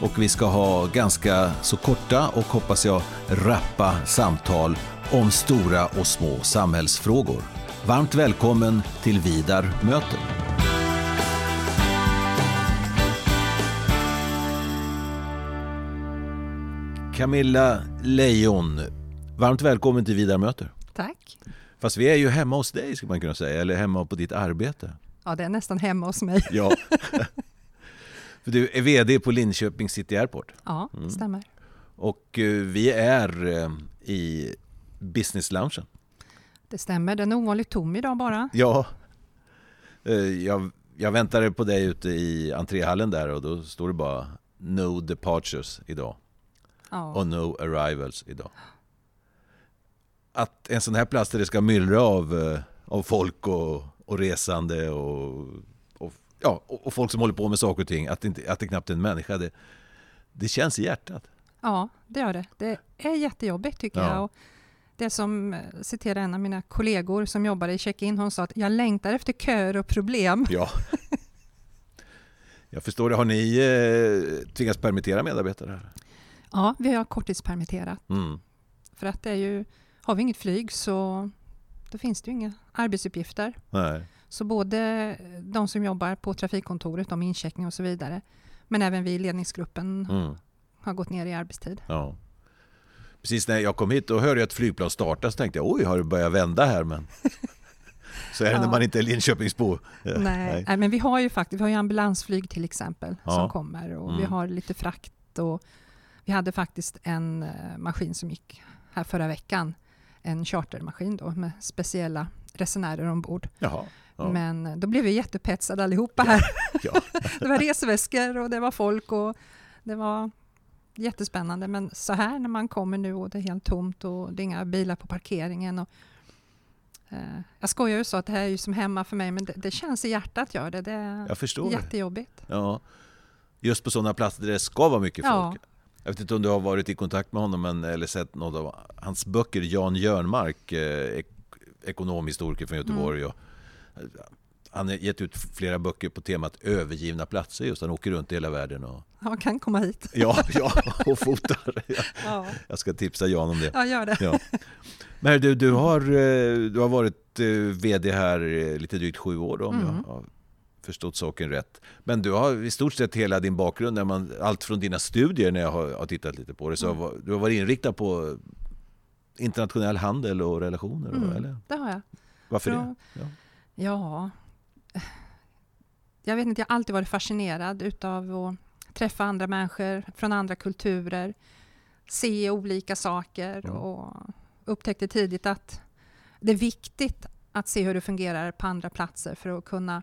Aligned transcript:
och 0.00 0.22
vi 0.22 0.28
ska 0.28 0.46
ha 0.46 0.86
ganska 0.86 1.50
så 1.62 1.76
korta 1.76 2.28
och 2.28 2.44
hoppas 2.44 2.86
jag 2.86 3.02
rappa 3.28 4.06
samtal 4.06 4.76
om 5.12 5.30
stora 5.30 5.86
och 5.86 6.06
små 6.06 6.40
samhällsfrågor. 6.42 7.42
Varmt 7.86 8.14
välkommen 8.14 8.82
till 9.02 9.20
Vidar 9.20 9.72
möter. 9.82 10.18
Camilla 17.16 17.82
Lejon, 18.02 18.80
varmt 19.38 19.62
välkommen 19.62 20.04
till 20.04 20.14
Vidar 20.14 20.38
möter. 20.38 20.72
Tack. 20.94 21.38
Fast 21.80 21.96
vi 21.96 22.08
är 22.08 22.16
ju 22.16 22.28
hemma 22.28 22.56
hos 22.56 22.72
dig 22.72 22.96
skulle 22.96 23.08
man 23.08 23.20
kunna 23.20 23.34
säga, 23.34 23.60
eller 23.60 23.76
hemma 23.76 24.04
på 24.04 24.14
ditt 24.16 24.32
arbete. 24.32 24.92
Ja, 25.24 25.36
det 25.36 25.44
är 25.44 25.48
nästan 25.48 25.78
hemma 25.78 26.06
hos 26.06 26.22
mig. 26.22 26.46
Ja. 26.50 26.72
För 28.44 28.50
du 28.50 28.68
är 28.72 28.82
VD 28.82 29.20
på 29.20 29.30
Linköping 29.30 29.88
City 29.88 30.16
Airport. 30.16 30.52
Ja, 30.64 30.88
det 30.92 30.98
Mm. 30.98 31.10
stämmer. 31.10 31.42
Och 31.96 32.38
eh, 32.38 32.50
vi 32.62 32.90
är 32.90 33.46
eh, 33.46 33.70
i 34.10 34.54
business 34.98 35.52
loungen. 35.52 35.86
Det 36.68 36.78
stämmer. 36.78 37.16
Den 37.16 37.32
är 37.32 37.36
ovanligt 37.36 37.68
tom 37.70 37.96
idag 37.96 38.16
bara. 38.16 38.48
Ja. 38.52 38.86
Eh, 40.04 40.14
Jag, 40.44 40.70
jag 40.96 41.12
väntade 41.12 41.50
på 41.52 41.64
dig 41.64 41.84
ute 41.84 42.08
i 42.08 42.52
entréhallen 42.52 43.10
där 43.10 43.28
och 43.28 43.42
då 43.42 43.62
står 43.62 43.88
det 43.88 43.94
bara 43.94 44.26
No 44.58 45.00
departures 45.00 45.80
idag 45.86 46.16
Ja. 46.90 47.14
och 47.14 47.26
No 47.26 47.56
arrivals 47.60 48.24
idag. 48.26 48.50
Att 50.32 50.70
en 50.70 50.80
sån 50.80 50.94
här 50.94 51.04
plats 51.04 51.30
där 51.30 51.38
det 51.38 51.46
ska 51.46 51.60
myllra 51.60 52.02
av, 52.02 52.58
av 52.84 53.02
folk 53.02 53.46
och, 53.48 53.82
och 54.06 54.18
resande 54.18 54.90
och, 54.90 55.46
ja, 56.40 56.62
och 56.66 56.94
folk 56.94 57.10
som 57.10 57.20
håller 57.20 57.34
på 57.34 57.48
med 57.48 57.58
saker 57.58 57.82
och 57.82 57.88
ting, 57.88 58.06
att 58.08 58.20
det, 58.20 58.28
inte, 58.28 58.52
att 58.52 58.58
det 58.58 58.68
knappt 58.68 58.90
är 58.90 58.94
en 58.94 59.02
människa, 59.02 59.38
det, 59.38 59.50
det 60.32 60.48
känns 60.48 60.78
i 60.78 60.84
hjärtat. 60.84 61.26
ja, 61.60 61.88
det 62.06 62.20
gör 62.20 62.32
det. 62.32 62.44
Det 62.58 62.78
är 62.98 63.14
jättejobbigt 63.16 63.80
tycker 63.80 64.00
Ja. 64.00 64.14
jag. 64.14 64.24
Och 64.24 64.32
det 64.96 65.10
som 65.10 65.54
eh, 65.54 65.60
citerar 65.82 66.20
en 66.20 66.34
av 66.34 66.40
mina 66.40 66.62
kollegor 66.62 67.24
som 67.24 67.46
jobbar 67.46 67.68
i 67.68 67.78
check-in, 67.78 68.18
hon 68.18 68.30
sa 68.30 68.42
att 68.42 68.56
jag 68.56 68.72
längtar 68.72 69.12
efter 69.14 69.32
köer 69.32 69.76
och 69.76 69.86
problem. 69.86 70.46
Ja. 70.50 70.68
Jag 72.72 72.82
förstår 72.82 73.10
det. 73.10 73.16
Har 73.16 73.24
ni 73.24 73.58
eh, 73.58 74.48
tvingats 74.54 74.78
permittera 74.78 75.22
medarbetare? 75.22 75.70
Här? 75.70 75.90
Ja, 76.52 76.74
vi 76.78 76.92
har 76.94 77.04
korttidspermitterat. 77.04 77.98
Mm. 78.10 78.40
För 78.96 79.06
att 79.06 79.22
det 79.22 79.30
är 79.30 79.34
ju, 79.34 79.64
har 80.02 80.14
vi 80.14 80.22
inget 80.22 80.36
flyg 80.36 80.72
så 80.72 81.30
då 81.90 81.98
finns 81.98 82.22
det 82.22 82.30
ju 82.30 82.36
inga 82.36 82.52
arbetsuppgifter. 82.72 83.52
Nej. 83.70 84.02
Så 84.32 84.44
både 84.44 85.16
de 85.42 85.68
som 85.68 85.84
jobbar 85.84 86.14
på 86.14 86.34
trafikkontoret, 86.34 87.12
om 87.12 87.22
incheckning 87.22 87.66
och 87.66 87.74
så 87.74 87.82
vidare, 87.82 88.20
men 88.68 88.82
även 88.82 89.04
vi 89.04 89.10
i 89.10 89.18
ledningsgruppen 89.18 90.06
Mm. 90.10 90.34
har 90.80 90.92
gått 90.94 91.10
ner 91.10 91.26
i 91.26 91.32
arbetstid. 91.34 91.80
Ja. 91.88 92.16
Precis 93.22 93.48
när 93.48 93.58
jag 93.58 93.76
kom 93.76 93.90
hit 93.90 94.10
och 94.10 94.20
hörde 94.20 94.40
jag 94.40 94.46
ett 94.46 94.52
flygplan 94.52 94.90
starta 94.90 95.30
så 95.30 95.36
tänkte 95.36 95.58
jag 95.58 95.66
oj, 95.70 95.84
har 95.84 95.98
det 95.98 96.04
börjat 96.04 96.32
vända 96.32 96.64
här? 96.64 96.84
Men 96.84 97.06
så 98.34 98.44
är 98.44 98.50
det 98.52 98.56
när 98.58 98.64
Ja. 98.64 98.70
man 98.70 98.82
inte 98.82 98.98
är 98.98 99.02
Linköpingsbo. 99.02 99.78
Nej, 100.04 100.64
nej, 100.68 100.76
men 100.76 100.90
vi 100.90 100.98
har 100.98 101.20
ju 101.20 101.30
faktiskt 101.30 101.60
vi 101.62 101.72
har 101.72 101.78
ambulansflyg 101.78 102.50
till 102.50 102.64
exempel 102.64 103.16
Ja. 103.24 103.30
som 103.32 103.48
kommer 103.48 103.90
och 103.96 104.10
vi 104.10 104.18
Mm. 104.18 104.32
har 104.32 104.46
lite 104.46 104.74
frakt 104.74 105.38
och 105.38 105.62
vi 106.24 106.32
hade 106.32 106.52
faktiskt 106.52 106.98
en 107.02 107.42
eh, 107.42 107.48
maskin 107.78 108.14
som 108.14 108.30
gick 108.30 108.62
här 108.92 109.04
förra 109.04 109.26
veckan. 109.28 109.74
En 110.22 110.44
chartermaskin 110.44 111.16
då 111.16 111.30
med 111.30 111.50
speciella 111.60 112.26
resenärer 112.54 113.06
ombord. 113.06 113.48
Jaha. 113.58 113.84
Ja. 114.20 114.32
Men 114.32 114.80
då 114.80 114.86
blev 114.86 115.04
vi 115.04 115.10
jättepetsade 115.12 115.84
allihopa 115.84 116.22
här. 116.22 116.42
Ja. 116.82 116.92
det 117.40 117.48
var 117.48 117.58
resväskor 117.58 118.38
och 118.38 118.50
det 118.50 118.60
var 118.60 118.70
folk 118.70 119.12
och 119.12 119.36
det 119.82 119.94
var 119.94 120.30
jättespännande. 120.94 121.68
Men 121.68 121.90
så 121.92 122.12
här 122.12 122.38
när 122.38 122.48
man 122.48 122.68
kommer 122.68 122.98
nu 122.98 123.14
och 123.14 123.30
det 123.30 123.38
är 123.38 123.42
helt 123.42 123.64
tomt 123.64 124.04
och 124.04 124.32
det 124.32 124.42
är 124.42 124.44
inga 124.44 124.64
bilar 124.64 124.96
på 124.96 125.06
parkeringen. 125.06 125.78
Och, 125.78 125.88
eh, 127.08 127.18
jag 127.60 127.70
skojar 127.70 127.98
ju 127.98 128.04
så 128.04 128.16
att 128.16 128.26
det 128.26 128.32
här 128.32 128.40
är 128.40 128.48
ju 128.48 128.58
som 128.58 128.72
hemma 128.72 129.04
för 129.04 129.16
mig 129.16 129.30
men 129.30 129.44
det, 129.44 129.52
det 129.56 129.70
känns 129.70 130.04
i 130.04 130.08
hjärtat 130.08 130.54
gör 130.54 130.70
det. 130.70 130.80
Det 130.80 130.92
är 130.92 131.28
Jag 131.28 131.38
förstår 131.38 131.72
jättejobbigt. 131.72 132.42
Ja. 132.46 132.80
Just 133.60 133.84
på 133.84 133.90
sådana 133.90 134.14
platser 134.14 134.42
där 134.42 134.52
det 134.52 134.58
ska 134.58 134.88
vara 134.88 135.00
mycket 135.00 135.24
Ja. 135.24 135.50
folk. 135.50 135.62
Jag 136.04 136.10
vet 136.12 136.20
inte 136.20 136.34
om 136.34 136.42
du 136.42 136.48
har 136.48 136.60
varit 136.60 136.88
i 136.88 136.94
kontakt 136.94 137.32
med 137.32 137.42
honom 137.42 137.60
men, 137.62 137.84
eller 137.84 138.06
sett 138.06 138.34
något 138.34 138.54
av 138.60 138.74
hans 138.96 139.26
böcker. 139.26 139.60
Jan 139.60 139.96
Jörnmark, 139.96 140.72
eh, 140.72 141.18
ek 141.18 141.26
ekonomhistoriker 141.84 142.66
från 142.66 142.78
Göteborg. 142.78 143.24
Och, 143.24 143.30
eh, 143.30 143.36
han 144.70 144.88
har 144.88 144.94
gett 144.94 145.20
ut 145.20 145.36
flera 145.54 145.78
böcker 145.78 146.08
på 146.08 146.20
temat 146.20 146.56
övergivna 146.60 147.26
platser. 147.26 147.64
Just 147.64 147.80
Han 147.82 147.90
åker 147.90 148.10
runt 148.10 148.32
i 148.32 148.34
hela 148.34 148.50
världen 148.50 148.84
och, 148.84 149.02
Ja, 149.24 149.36
kan 149.40 149.58
komma 149.60 149.78
hit. 149.78 150.06
ja, 150.14 150.44
ja, 150.54 150.72
och 151.06 151.18
fotar. 151.18 151.84
Ja, 152.24 152.46
Jag 152.68 152.78
ska 152.78 152.92
tipsa 152.94 153.26
Jan 153.26 153.50
om 153.50 153.60
det. 153.60 153.70
ja 153.74 153.86
gör 153.86 154.06
det. 154.06 154.16
Ja. 154.20 154.38
Men 155.20 155.40
du, 155.40 155.54
du, 155.54 155.70
har, 155.70 156.00
eh, 156.00 156.56
du 156.70 156.80
har 156.80 156.88
varit 156.88 157.40
eh, 157.40 157.46
VD 157.82 158.12
här 158.12 158.40
eh, 158.40 158.78
lite 158.78 158.98
drygt 158.98 159.18
sju 159.18 159.36
år 159.36 159.58
då, 159.58 159.66
om 159.66 159.74
Mm. 159.80 159.86
jag 159.86 160.12
har 160.12 160.24
förstått 160.82 161.16
saken 161.16 161.50
rätt. 161.50 161.80
Men 162.04 162.22
du 162.22 162.32
har 162.32 162.62
i 162.64 162.70
stort 162.70 162.92
sett 162.94 163.14
hela 163.16 163.40
din 163.40 163.56
bakgrund, 163.56 163.94
när 163.94 164.04
man, 164.04 164.32
allt 164.40 164.64
från 164.64 164.80
dina 164.80 164.98
studier 164.98 165.52
när 165.52 165.60
jag 165.60 165.70
har, 165.72 166.06
tittat 166.06 166.38
lite 166.38 166.54
på 166.54 166.70
det, 166.70 166.76
så 166.76 166.90
Mm. 166.90 167.22
du 167.24 167.32
har 167.32 167.38
varit 167.38 167.54
inriktad 167.60 167.92
på 167.92 168.38
internationell 169.38 169.96
handel 169.96 170.42
och 170.42 170.60
relationer? 170.60 171.10
Mm, 171.10 171.32
Eller? 171.36 171.56
det 171.66 171.74
har 171.74 171.88
jag. 171.90 172.00
Varför 172.48 172.70
det? 172.70 172.76
Från- 172.76 172.96
Ja. 173.12 173.20
Ja, 173.84 174.30
jag 176.22 176.36
vet 176.36 176.46
inte, 176.46 176.60
jag 176.60 176.66
har 176.68 176.74
alltid 176.76 176.92
varit 176.94 177.08
fascinerad 177.08 177.82
utav 177.82 178.36
att 178.36 178.94
träffa 178.94 179.24
andra 179.24 179.46
människor 179.46 180.04
från 180.16 180.32
andra 180.32 180.54
kulturer, 180.56 181.34
se 182.10 182.50
olika 182.50 182.96
saker 182.96 183.60
Ja. 183.64 183.70
och 183.70 184.16
upptäckte 184.64 185.08
tidigt 185.08 185.46
att 185.46 185.80
det 186.40 186.52
är 186.52 186.56
viktigt 186.56 187.26
att 187.52 187.68
se 187.68 187.82
hur 187.82 187.94
det 187.94 188.00
fungerar 188.00 188.52
på 188.52 188.66
andra 188.66 188.90
platser 188.90 189.34
för 189.34 189.58
att 189.58 189.64
kunna 189.64 190.02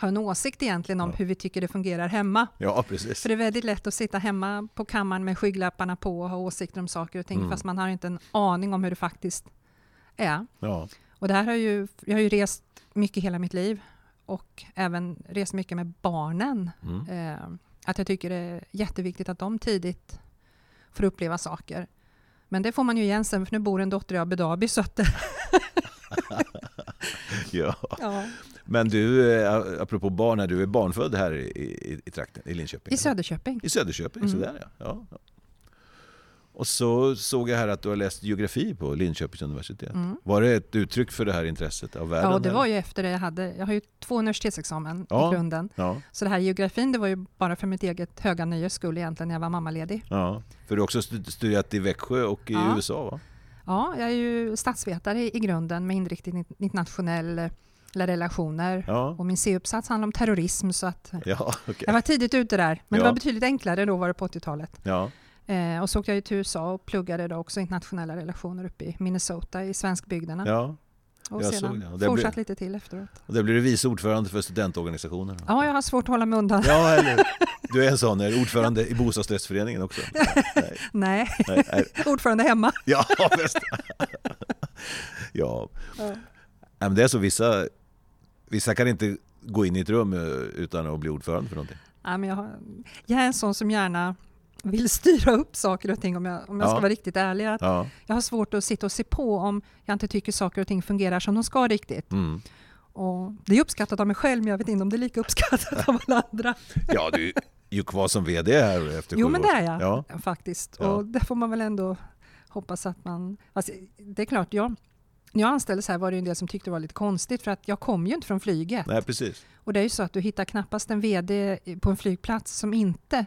ha 0.00 0.08
en 0.08 0.16
åsikt 0.16 0.62
egentligen 0.62 1.00
om 1.00 1.10
Ja. 1.10 1.16
hur 1.16 1.24
vi 1.24 1.34
tycker 1.34 1.60
det 1.60 1.68
fungerar 1.68 2.08
hemma. 2.08 2.46
ja, 2.58 2.84
precis. 2.88 3.22
För 3.22 3.28
det 3.28 3.34
är 3.34 3.36
väldigt 3.36 3.64
lätt 3.64 3.86
att 3.86 3.94
sitta 3.94 4.18
hemma 4.18 4.68
på 4.74 4.84
kammaren 4.84 5.24
med 5.24 5.38
skygglapparna 5.38 5.96
på 5.96 6.20
och 6.20 6.30
ha 6.30 6.36
åsikter 6.36 6.80
om 6.80 6.88
saker 6.88 7.18
och 7.18 7.26
ting 7.26 7.38
Mm. 7.38 7.50
fast 7.50 7.64
man 7.64 7.78
har 7.78 7.88
inte 7.88 8.06
en 8.06 8.18
aning 8.32 8.74
om 8.74 8.82
hur 8.84 8.90
det 8.90 8.96
faktiskt 8.96 9.46
är. 10.16 10.46
Ja. 10.58 10.88
Och 11.18 11.28
det 11.28 11.34
här 11.34 11.44
har 11.44 11.54
ju, 11.54 11.88
jag 12.06 12.14
har 12.14 12.20
ju 12.20 12.28
rest 12.28 12.62
mycket 12.94 13.22
hela 13.24 13.38
mitt 13.38 13.54
liv 13.54 13.80
och 14.26 14.64
även 14.74 15.22
rest 15.28 15.52
mycket 15.54 15.76
med 15.76 15.92
barnen. 16.02 16.70
Mm. 16.82 17.08
Eh, 17.08 17.48
att 17.84 17.98
jag 17.98 18.06
tycker 18.06 18.30
det 18.30 18.36
är 18.36 18.64
jätteviktigt 18.70 19.28
att 19.28 19.38
de 19.38 19.58
tidigt 19.58 20.18
får 20.92 21.04
uppleva 21.04 21.38
saker. 21.38 21.86
Men 22.48 22.62
det 22.62 22.72
får 22.72 22.84
man 22.84 22.96
ju 22.96 23.02
igen 23.02 23.24
sen, 23.24 23.46
för 23.46 23.52
nu 23.54 23.58
bor 23.58 23.80
en 23.80 23.90
dotter 23.90 24.14
i 24.14 24.18
Abu 24.18 24.36
Dhabi. 24.36 24.68
Så 24.68 24.80
att, 24.80 25.00
Ja. 27.50 27.74
ja. 27.98 28.24
Men 28.64 28.88
du, 28.88 29.32
eh, 29.42 29.54
apropå 29.82 30.10
barn, 30.10 30.48
du 30.48 30.62
är 30.62 30.66
barnfödd 30.66 31.14
här 31.14 31.32
i, 31.34 31.40
i, 31.48 32.00
i 32.04 32.10
trakten, 32.10 32.42
i 32.46 32.54
Linköping? 32.54 32.92
I 32.92 32.94
eller? 32.94 33.02
Söderköping. 33.02 33.60
I 33.62 33.68
Söderköping, 33.70 34.22
Mm. 34.22 34.32
sådär 34.32 34.66
ja. 34.78 35.06
ja. 35.10 35.18
Och 36.58 36.66
så 36.66 37.16
såg 37.16 37.48
jag 37.50 37.56
här 37.58 37.68
att 37.68 37.82
du 37.82 37.88
har 37.88 37.96
läst 37.96 38.22
geografi 38.22 38.74
på 38.74 38.94
Linköpings 38.94 39.42
universitet. 39.42 39.92
Mm. 39.94 40.16
Var 40.24 40.40
det 40.42 40.52
ett 40.54 40.74
uttryck 40.76 41.12
för 41.12 41.24
det 41.24 41.32
här 41.32 41.44
intresset 41.44 41.96
av 41.96 42.08
världen? 42.08 42.30
Ja, 42.30 42.38
det 42.38 42.50
var 42.50 42.66
ju 42.66 42.74
efter 42.76 43.02
det 43.02 43.10
jag 43.10 43.18
hade. 43.18 43.54
Jag 43.58 43.66
har 43.66 43.72
ju 43.72 43.80
två 44.00 44.18
universitetsexamen 44.18 45.06
Ja. 45.10 45.30
i 45.30 45.34
grunden. 45.34 45.68
Ja, 45.74 45.96
Så 46.12 46.24
det 46.24 46.28
här 46.28 46.38
geografin, 46.38 46.92
det 46.92 46.98
var 46.98 47.06
ju 47.06 47.16
bara 47.38 47.56
för 47.56 47.66
mitt 47.66 47.82
eget 47.82 48.20
höga 48.20 48.44
nöjes 48.44 48.72
skull 48.74 48.98
egentligen 48.98 49.28
när 49.28 49.34
jag 49.34 49.40
var 49.40 49.48
mammaledig. 49.50 50.04
ja. 50.10 50.42
För 50.68 50.76
du 50.76 50.80
har 50.80 50.84
också 50.84 50.98
stu- 51.00 51.30
studerat 51.30 51.74
i 51.74 51.78
Växjö 51.78 52.22
och 52.24 52.50
i 52.50 52.54
Ja. 52.54 52.72
USA 52.76 53.10
va? 53.10 53.20
Ja, 53.66 53.94
jag 53.98 54.08
är 54.08 54.14
ju 54.14 54.56
statsvetare 54.56 55.36
i 55.36 55.38
grunden 55.40 55.86
med 55.86 55.96
inriktning 55.96 56.44
internationella 56.58 57.50
relationer. 57.94 58.84
Ja, 58.86 59.08
Och 59.18 59.26
min 59.26 59.36
C-uppsats 59.36 59.88
handlar 59.88 60.06
om 60.06 60.12
terrorism 60.12 60.70
så 60.70 60.86
att 60.86 61.12
ja 61.24 61.54
okej. 61.68 61.84
jag 61.86 61.92
var 61.92 62.00
tidigt 62.00 62.34
ute 62.34 62.56
där. 62.56 62.82
Men 62.88 62.98
Ja. 62.98 63.04
det 63.04 63.10
var 63.10 63.14
betydligt 63.14 63.42
enklare 63.44 63.84
då 63.84 63.96
var 63.96 64.08
det 64.08 64.14
på 64.14 64.24
80-talet. 64.28 64.70
Ja. 64.82 65.10
Eh, 65.46 65.82
och 65.82 65.90
så 65.90 66.00
åkte 66.00 66.14
jag 66.14 66.24
till 66.24 66.36
USA 66.36 66.72
och 66.72 66.86
pluggade 66.86 67.28
då 67.28 67.36
också 67.36 67.60
internationella 67.60 68.16
relationer 68.16 68.64
uppe 68.64 68.84
i 68.84 68.96
Minnesota 68.98 69.64
i 69.64 69.74
svenskbygderna. 69.74 70.44
ja. 70.46 70.76
Och 71.30 71.42
Jag 71.42 71.54
sedan 71.54 71.80
såg 71.90 72.00
det. 72.00 72.06
Fortsatt 72.06 72.34
blir- 72.34 72.40
lite 72.40 72.54
till 72.54 72.74
efteråt. 72.74 73.08
Och 73.26 73.34
där 73.34 73.42
blir 73.42 73.54
du 73.54 73.60
vice 73.60 73.88
ordförande 73.88 74.30
för 74.30 74.40
studentorganisationerna. 74.40 75.38
Ja, 75.48 75.64
jag 75.64 75.72
har 75.72 75.82
svårt 75.82 76.04
att 76.04 76.08
hålla 76.08 76.26
mig 76.26 76.38
undan. 76.38 76.62
Ja, 76.66 76.90
eller 76.90 77.22
Du 77.72 77.84
är 77.84 77.90
en 77.90 77.98
sån, 77.98 78.20
är 78.20 78.40
ordförande 78.40 78.86
i 78.88 78.94
bostadsrättsföreningen 78.94 79.82
också. 79.82 80.00
Nej, 80.92 81.28
Nej, 81.48 81.64
nej, 81.72 81.84
ordförande 82.06 82.44
hemma. 82.44 82.72
Ja, 82.84 83.04
visst. 83.38 83.58
ja. 85.32 85.68
Ja. 85.98 86.14
Men 86.78 86.94
det 86.94 87.02
är 87.04 87.08
så 87.08 87.18
vissa, 87.18 87.66
vissa 88.48 88.74
kan 88.74 88.88
inte 88.88 89.16
gå 89.42 89.66
in 89.66 89.76
i 89.76 89.80
ett 89.80 89.88
rum 89.90 90.12
eh, 90.12 90.20
utan 90.62 90.86
att 90.86 91.00
bli 91.00 91.08
ordförande 91.10 91.48
för 91.48 91.56
någonting. 91.56 91.76
Ja, 92.02 92.16
men 92.18 92.28
jag, 92.28 92.36
har, 92.36 92.50
jag 93.06 93.20
är 93.20 93.26
en 93.26 93.32
sån 93.34 93.54
som 93.54 93.70
gärna 93.70 94.14
vill 94.62 94.88
styra 94.90 95.32
upp 95.32 95.56
saker 95.56 95.90
och 95.90 96.00
ting 96.00 96.16
om 96.16 96.24
jag, 96.24 96.50
om 96.50 96.60
jag 96.60 96.66
Ja. 96.66 96.70
ska 96.70 96.80
vara 96.80 96.88
riktigt 96.88 97.16
ärlig. 97.16 97.44
Att 97.46 97.60
Ja. 97.60 97.86
jag 98.06 98.14
har 98.16 98.20
svårt 98.20 98.54
att 98.54 98.64
sitta 98.64 98.86
och 98.86 98.92
se 98.92 99.04
på 99.04 99.36
om 99.36 99.62
jag 99.84 99.94
inte 99.94 100.08
tycker 100.08 100.32
saker 100.32 100.60
och 100.60 100.66
ting 100.68 100.82
fungerar 100.82 101.20
som 101.20 101.34
de 101.34 101.44
ska 101.44 101.68
riktigt. 101.68 102.12
Mm. 102.12 102.40
Och 102.92 103.32
det 103.46 103.56
är 103.56 103.60
uppskattat 103.60 104.00
av 104.00 104.06
mig 104.06 104.16
själv 104.16 104.42
men 104.42 104.50
jag 104.50 104.58
vet 104.58 104.68
inte 104.68 104.82
om 104.82 104.88
det 104.90 104.96
är 104.96 104.98
lika 104.98 105.20
uppskattat 105.20 105.88
av 105.88 105.98
alla 106.06 106.22
andra. 106.32 106.54
ja, 106.88 107.10
du 107.12 107.26
är 107.70 107.76
ju 107.76 107.82
kvar 107.84 108.08
som 108.08 108.24
VD 108.24 108.60
här 108.62 108.98
efter 108.98 109.16
Jo 109.16 109.28
men 109.28 109.42
det 109.42 109.48
är 109.48 109.62
jag 109.62 109.82
Ja. 109.82 110.04
faktiskt. 110.22 110.76
Och 110.76 111.04
det 111.04 111.20
får 111.20 111.34
man 111.34 111.50
väl 111.50 111.60
ändå 111.60 111.96
hoppas 112.48 112.86
att 112.86 113.04
man... 113.04 113.36
Alltså, 113.52 113.72
det 113.98 114.22
är 114.22 114.26
klart, 114.26 114.54
jag, 114.54 114.74
när 115.32 115.42
jag 115.42 115.50
anställdes 115.50 115.88
här 115.88 115.98
var 115.98 116.10
det 116.10 116.18
en 116.18 116.24
del 116.24 116.36
som 116.36 116.48
tyckte 116.48 116.66
det 116.66 116.72
var 116.72 116.80
lite 116.80 116.94
konstigt 116.94 117.42
för 117.42 117.50
att 117.50 117.68
jag 117.68 117.80
kom 117.80 118.06
ju 118.06 118.14
inte 118.14 118.26
från 118.26 118.40
flyget. 118.40 118.86
Nej, 118.86 119.02
precis. 119.02 119.44
Och 119.64 119.72
det 119.72 119.80
är 119.80 119.84
ju 119.84 119.88
så 119.88 120.02
att 120.02 120.12
du 120.12 120.20
hittar 120.20 120.44
knappast 120.44 120.90
en 120.90 121.00
VD 121.00 121.58
på 121.80 121.90
en 121.90 121.96
flygplats 121.96 122.58
som 122.58 122.74
inte 122.74 123.26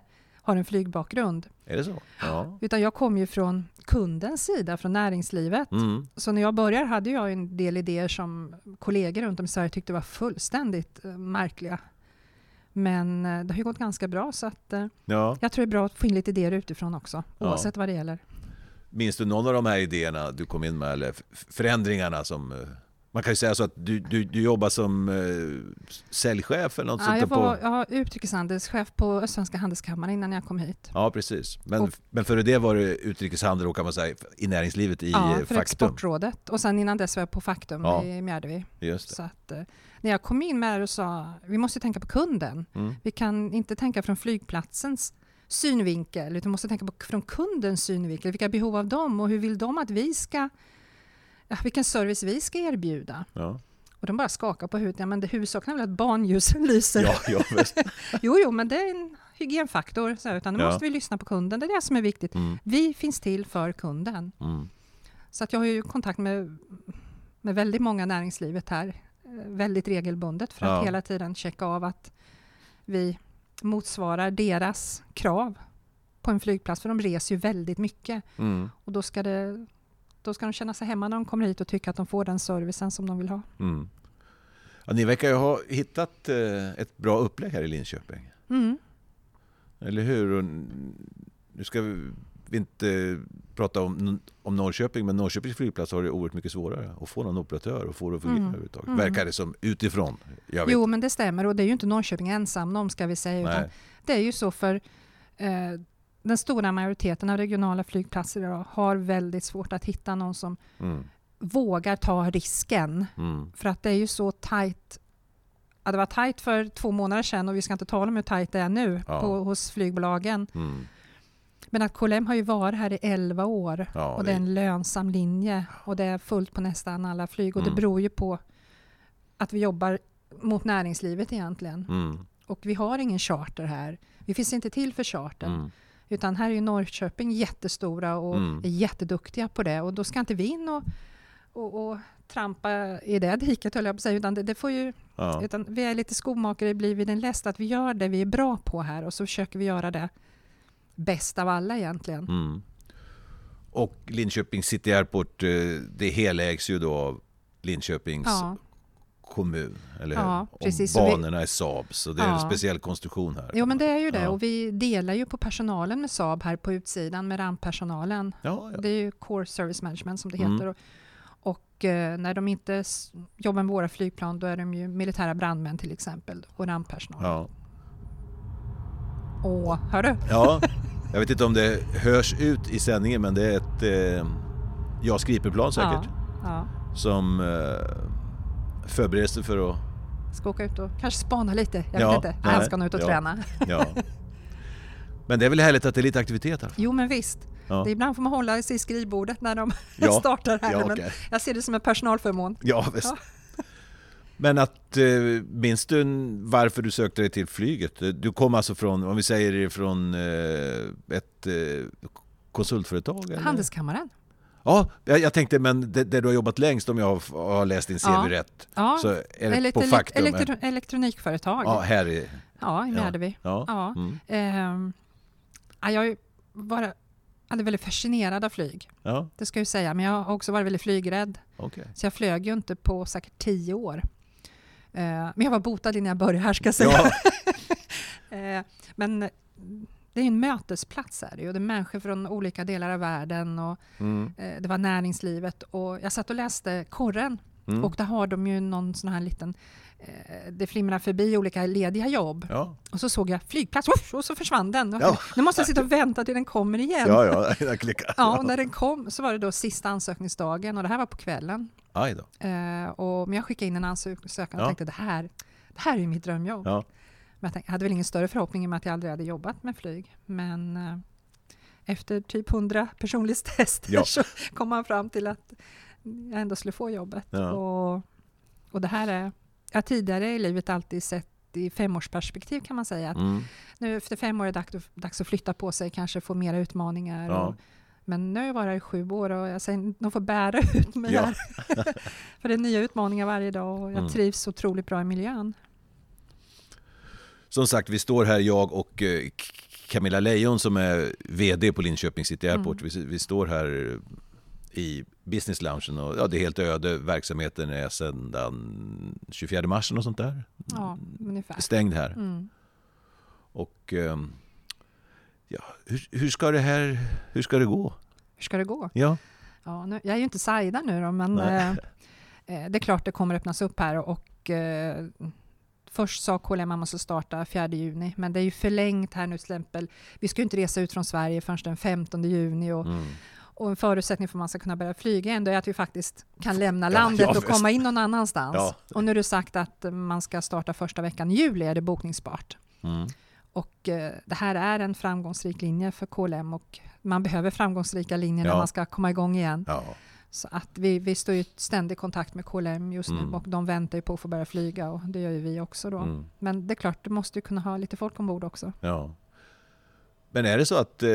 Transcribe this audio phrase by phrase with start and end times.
[0.50, 1.48] har en flygbakgrund.
[1.66, 2.01] Är det så?
[2.22, 2.57] Ja.
[2.62, 5.72] Utan jag kom ju från kundens sida, från näringslivet.
[5.72, 6.07] Mm.
[6.16, 9.69] Så när jag började hade jag en del idéer som kollegor runt om i Sverige
[9.69, 11.80] tyckte var fullständigt eh, märkliga.
[12.74, 15.38] Men eh, det har ju gått ganska bra så att eh, ja.
[15.42, 17.48] jag tror det är bra att få in lite idéer utifrån också, Ja.
[17.50, 18.19] oavsett vad det gäller.
[18.90, 22.54] Minns du någon av de här idéerna du kom in med, eller förändringarna som...
[23.12, 27.02] Man kan ju säga så att du, du, du jobbar som eh, säljchef eller något
[27.02, 27.64] Ja, sånt jag var på...
[27.64, 30.90] jag var utrikeshandelschef på Östsvenska handelskammaren innan jag kom hit.
[30.94, 31.60] Ja, precis.
[31.64, 35.12] Men, Och- men före det var det utrikeshandel och kan man säga i näringslivet i
[35.12, 35.62] ja, eh, för Faktum.
[35.62, 36.50] Exportrådet.
[36.50, 38.04] Och sen innan dess var jag på Faktum Ja.
[38.04, 38.66] i Mjärdevi.
[38.80, 39.16] Just det.
[39.16, 39.62] Så att, eh,
[40.02, 42.66] när jag kom in med det och sa vi måste tänka på kunden.
[42.76, 42.96] Mm.
[43.04, 45.14] Vi kan inte tänka från flygplatsens
[45.48, 48.32] synvinkel, utan vi måste tänka på från kundens synvinkel.
[48.32, 50.50] Vilka behov av dem och hur vill de att vi ska...
[51.51, 53.25] Ja, vilken service vi ska erbjuda.
[53.34, 53.60] Ja,
[53.92, 55.00] Och de bara skakar på huvudet.
[55.00, 57.04] Ja, men det huvudsaken är väl att barnljusen lyser.
[57.04, 57.63] ja, ja.
[58.22, 60.16] Jo, jo, men det är en hygienfaktor.
[60.19, 60.66] Så här, utan nu Ja.
[60.69, 61.60] måste vi lyssna på kunden.
[61.60, 62.36] Det är det som är viktigt.
[62.36, 62.57] Mm.
[62.63, 64.31] Vi finns till för kunden.
[64.40, 64.69] Mm.
[65.31, 66.57] Så att jag har ju kontakt med,
[67.42, 68.88] med väldigt många näringslivet här,
[69.25, 72.12] eh, väldigt regelbundet för att hela tiden checka av att
[72.86, 73.19] vi
[73.62, 75.57] motsvarar deras krav
[76.22, 78.69] på en flygplats, för de reser ju väldigt mycket Mm.
[78.86, 79.66] och då ska, det,
[80.21, 82.25] då ska de känna sig hemma när de kommer hit och tycka att de får
[82.25, 83.42] den servicen som de vill ha.
[83.60, 83.89] Mm.
[84.86, 88.31] Ja, ni verkar ju ha hittat eh, ett bra upplägg här i Linköping.
[88.50, 88.77] Mm.
[89.80, 90.42] Eller hur?
[91.54, 91.81] Nu ska
[92.50, 93.19] vi inte
[93.56, 97.38] prata om, om Norrköping, men Norrköpings flygplats har det oerhört mycket svårare att få någon
[97.38, 98.48] operatör och få det att fungera Mm.
[98.50, 98.88] överhuvudtaget.
[98.88, 98.98] Mm.
[98.98, 100.18] Verkar det som utifrån.
[100.68, 103.69] Jo, men det stämmer och det är ju inte Norrköping ensam om ska vi säga,
[104.06, 104.81] det är ju så för
[105.38, 105.50] eh,
[106.30, 111.04] den stora majoriteten av regionala flygplatser idag har väldigt svårt att hitta någon som Mm.
[111.40, 113.06] vågar ta risken.
[113.18, 113.52] Mm.
[113.56, 115.00] För att det är ju så tajt.
[115.84, 118.24] Ja, det var tajt för två månader sedan och vi ska inte tala om hur
[118.24, 119.22] tajt det är nu Ja.
[119.22, 120.48] på, hos flygbolagen.
[120.56, 120.88] Mm.
[121.70, 124.54] Men att KLM har ju varit här i 11 år Ja, och det är en
[124.54, 127.70] lönsam linje och det är fullt på nästan alla flyg och Mm.
[127.76, 128.38] det beror ju på
[129.38, 130.00] att vi jobbar
[130.42, 131.86] mot näringslivet egentligen.
[131.90, 132.26] Mm.
[132.46, 133.98] Och vi har ingen charter här.
[134.20, 135.72] Vi finns inte till för chartern.
[136.10, 138.62] Utan här är ju Norrköping jättestora och Mm.
[138.64, 139.82] är jätteduktiga på det.
[139.82, 140.84] Och då ska inte vi in och,
[141.54, 141.98] och, och
[142.28, 144.18] trampa i det diket, höll jag på att säga.
[144.18, 145.42] Utan det, det får ju, Ja.
[145.44, 148.26] utan vi är lite skomakare, blir vi den läst att vi gör det vi är
[148.26, 150.10] bra på här och så försöker vi göra det
[150.96, 152.24] bäst av alla egentligen.
[152.28, 152.62] Mm.
[153.72, 155.50] Och Linköping City Airport, eh,
[155.98, 157.22] det helägs ju då av
[157.62, 158.58] Linköpings Ja,
[159.30, 160.16] kommun, eller?
[160.16, 160.96] Ja, precis.
[160.96, 162.40] Och Så vi- banorna är Saabs, så det är en Ja.
[162.40, 163.52] speciell konstruktion här.
[163.54, 164.22] jo men det är ju det.
[164.22, 164.30] Ja.
[164.30, 168.31] Och vi delar ju på personalen med Saab här på utsidan med ramppersonalen.
[168.42, 168.78] Ja, ja.
[168.81, 170.52] Det är ju Core Service Management som det Mm.
[170.54, 170.68] heter.
[170.68, 170.76] Och,
[171.42, 172.83] och eh, när de inte
[173.38, 177.24] jobbar med våra flygplan då är de ju militära brandmän till exempel och ramppersonal.
[177.24, 177.48] Ja.
[179.44, 180.16] Åh, hör du?
[180.30, 180.62] ja,
[181.14, 183.83] jag vet inte om det hörs ut i sändningen, men det är ett
[184.21, 184.28] eh,
[185.04, 186.09] JAS Gripenplan säkert,
[186.44, 186.95] Ja, ja.
[186.95, 188.19] som eh,
[188.88, 189.76] förbereder sig för att...
[190.33, 191.83] Ska åka ut och kanske spana lite.
[191.94, 192.38] Jag Ja, vet inte.
[192.44, 193.06] nej, Han ska nog ut och ja.
[193.06, 193.38] träna.
[193.68, 193.86] Ja.
[195.28, 196.71] Men det är väl härligt att det är lite aktivitet här?
[196.76, 197.40] Jo men visst.
[197.68, 199.71] Ja, Det är ibland får man hålla sig i skrivbordet när de
[200.19, 200.71] startar här.
[200.71, 200.98] ja, men.
[201.31, 202.56] Jag ser det som en personalförmån.
[202.62, 203.14] ja visst.
[204.38, 205.04] Men att, eh,
[205.50, 206.04] minns du
[206.44, 207.94] varför du sökte dig till flyget?
[208.21, 211.54] Du kom alltså från, om vi säger från eh, ett eh,
[212.52, 213.24] konsultföretag?
[213.30, 213.38] Eller?
[213.42, 214.09] Handelskammaren.
[214.63, 217.87] Ja, jag, tänkte, men det, det du har jobbat längst om jag har, har läst
[217.87, 218.25] din CV Ja.
[218.30, 220.25] rätt, Ja, så är det på Faktum?
[220.25, 221.66] elektro- elektronikföretag.
[221.66, 222.09] ja, här är...
[222.09, 222.85] i Ja.
[222.85, 223.37] Mjärdevi.
[223.42, 223.63] Ja.
[223.68, 223.94] Ja.
[223.95, 224.19] Mm.
[224.28, 224.94] Ehm,
[225.81, 226.18] ja, jag
[227.51, 228.89] jag är väldigt fascinerad av flyg.
[229.04, 229.94] Ja, Det ska jag säga.
[229.94, 231.39] Men jag har också varit väldigt flygrädd.
[231.57, 231.83] okej.
[231.95, 234.01] Så jag flög ju inte på säkert tio år.
[234.94, 236.92] Eh, men jag var botad innan jag började här ska jag säga.
[236.92, 237.11] Ja,
[238.37, 238.63] Eh,
[238.95, 239.30] men
[240.13, 243.78] det är en mötesplats här och det är människor från olika delar av världen och
[243.97, 247.37] mm, eh, det var näringslivet och jag satt och läste korren
[247.69, 247.85] Mm.
[247.85, 249.54] Och där har de ju någon sån här liten...
[249.99, 252.45] Eh, det flimrar förbi olika lediga jobb.
[252.49, 254.97] Ja, Och så såg jag flygplats, och så försvann den.
[255.01, 255.18] Ja.
[255.35, 257.07] Nu måste jag sitta och vänta till den kommer igen.
[257.07, 258.13] ja, ja jag klickar.
[258.18, 261.06] Ja, och när den kom så var det då sista ansökningsdagen och det här var
[261.06, 261.69] på kvällen.
[261.94, 262.47] Aj då.
[262.47, 264.66] Eh, och, men jag skickade in en ansökan och Ja.
[264.66, 265.23] tänkte det här,
[265.69, 266.68] det här är mitt drömjobb.
[266.68, 266.83] Ja.
[267.40, 269.64] Men jag, hade väl ingen större förhoppning i och med att jag aldrig hade jobbat
[269.64, 270.16] med flyg.
[270.26, 270.98] Men eh,
[271.86, 274.04] efter typ 100 personlighetstester Ja.
[274.06, 275.54] så kom man fram till att
[276.31, 277.24] jag ändå skulle få jobbet.
[277.30, 277.52] Ja.
[277.52, 278.02] Och,
[278.72, 279.22] och det här är,
[279.72, 283.10] jag har tidigare i livet alltid sett i femårsperspektiv kan man säga.
[283.12, 283.42] Att Mm.
[283.80, 286.58] nu efter fem år är det dags, dags att flytta på sig, kanske få mera
[286.58, 287.28] utmaningar.
[287.30, 287.48] Ja.
[287.48, 287.56] Och,
[288.06, 290.60] men nu har jag varit här i sju år och jag säger de får bära
[290.74, 291.22] ut mig Ja.
[291.22, 291.36] här.
[292.42, 294.10] För det är nya utmaningar varje dag och jag Mm.
[294.10, 295.54] trivs otroligt bra i miljön.
[297.59, 299.30] Som sagt, vi står här, jag och eh,
[299.87, 302.81] Camilla Lejon som är VD på Linköping City Airport.
[302.81, 303.99] Vi, vi står här
[304.71, 306.97] i business loungen och ja, det är helt öde.
[306.97, 310.44] Verksamheten är sedan 24 mars och sånt där.
[310.66, 311.61] Ja, ungefär.
[311.61, 312.11] Stängd här.
[312.11, 312.49] Mm.
[313.51, 314.33] Och ehm,
[315.47, 316.99] ja, hur, hur ska det här,
[317.31, 317.94] hur ska det gå?
[318.35, 318.89] Hur ska det gå?
[318.94, 319.18] Ja,
[319.63, 321.75] Ja, nu, jag är ju inte Saida nu då, men eh, eh,
[322.45, 325.06] det är klart det kommer öppnas upp här och eh,
[325.92, 329.28] först sa KLM att man måste starta 4 juni, men det är ju förlängt här
[329.28, 329.88] nu till exempel.
[330.19, 333.06] Vi ska ju inte resa ut från Sverige förrän den 15 juni och, mm.
[333.31, 336.26] och en förutsättning för att man ska kunna börja flyga ändå är att vi faktiskt
[336.42, 337.48] kan lämna Ja, landet ja, och visst.
[337.48, 338.56] komma in någon annanstans.
[338.56, 338.76] Ja.
[338.96, 341.81] Och nu är det sagt att man ska starta första veckan i juli, är det
[341.81, 342.58] bokningsbart.
[342.81, 343.08] Mm.
[343.54, 348.46] Och eh, det här är en framgångsrik linje för KLM och man behöver framgångsrika linjer
[348.46, 348.52] Ja.
[348.52, 349.66] när man ska komma igång igen.
[350.31, 353.33] Så att vi, vi står i ständig kontakt med KLM just nu Mm.
[353.33, 355.90] och de väntar ju på att få börja flyga och det gör ju vi också
[355.90, 355.98] då.
[355.98, 356.26] Mm.
[356.40, 358.74] Men det är klart, du måste ju kunna ha lite folk ombord också.
[358.80, 359.12] ja.
[360.31, 361.09] Men är det så att eh,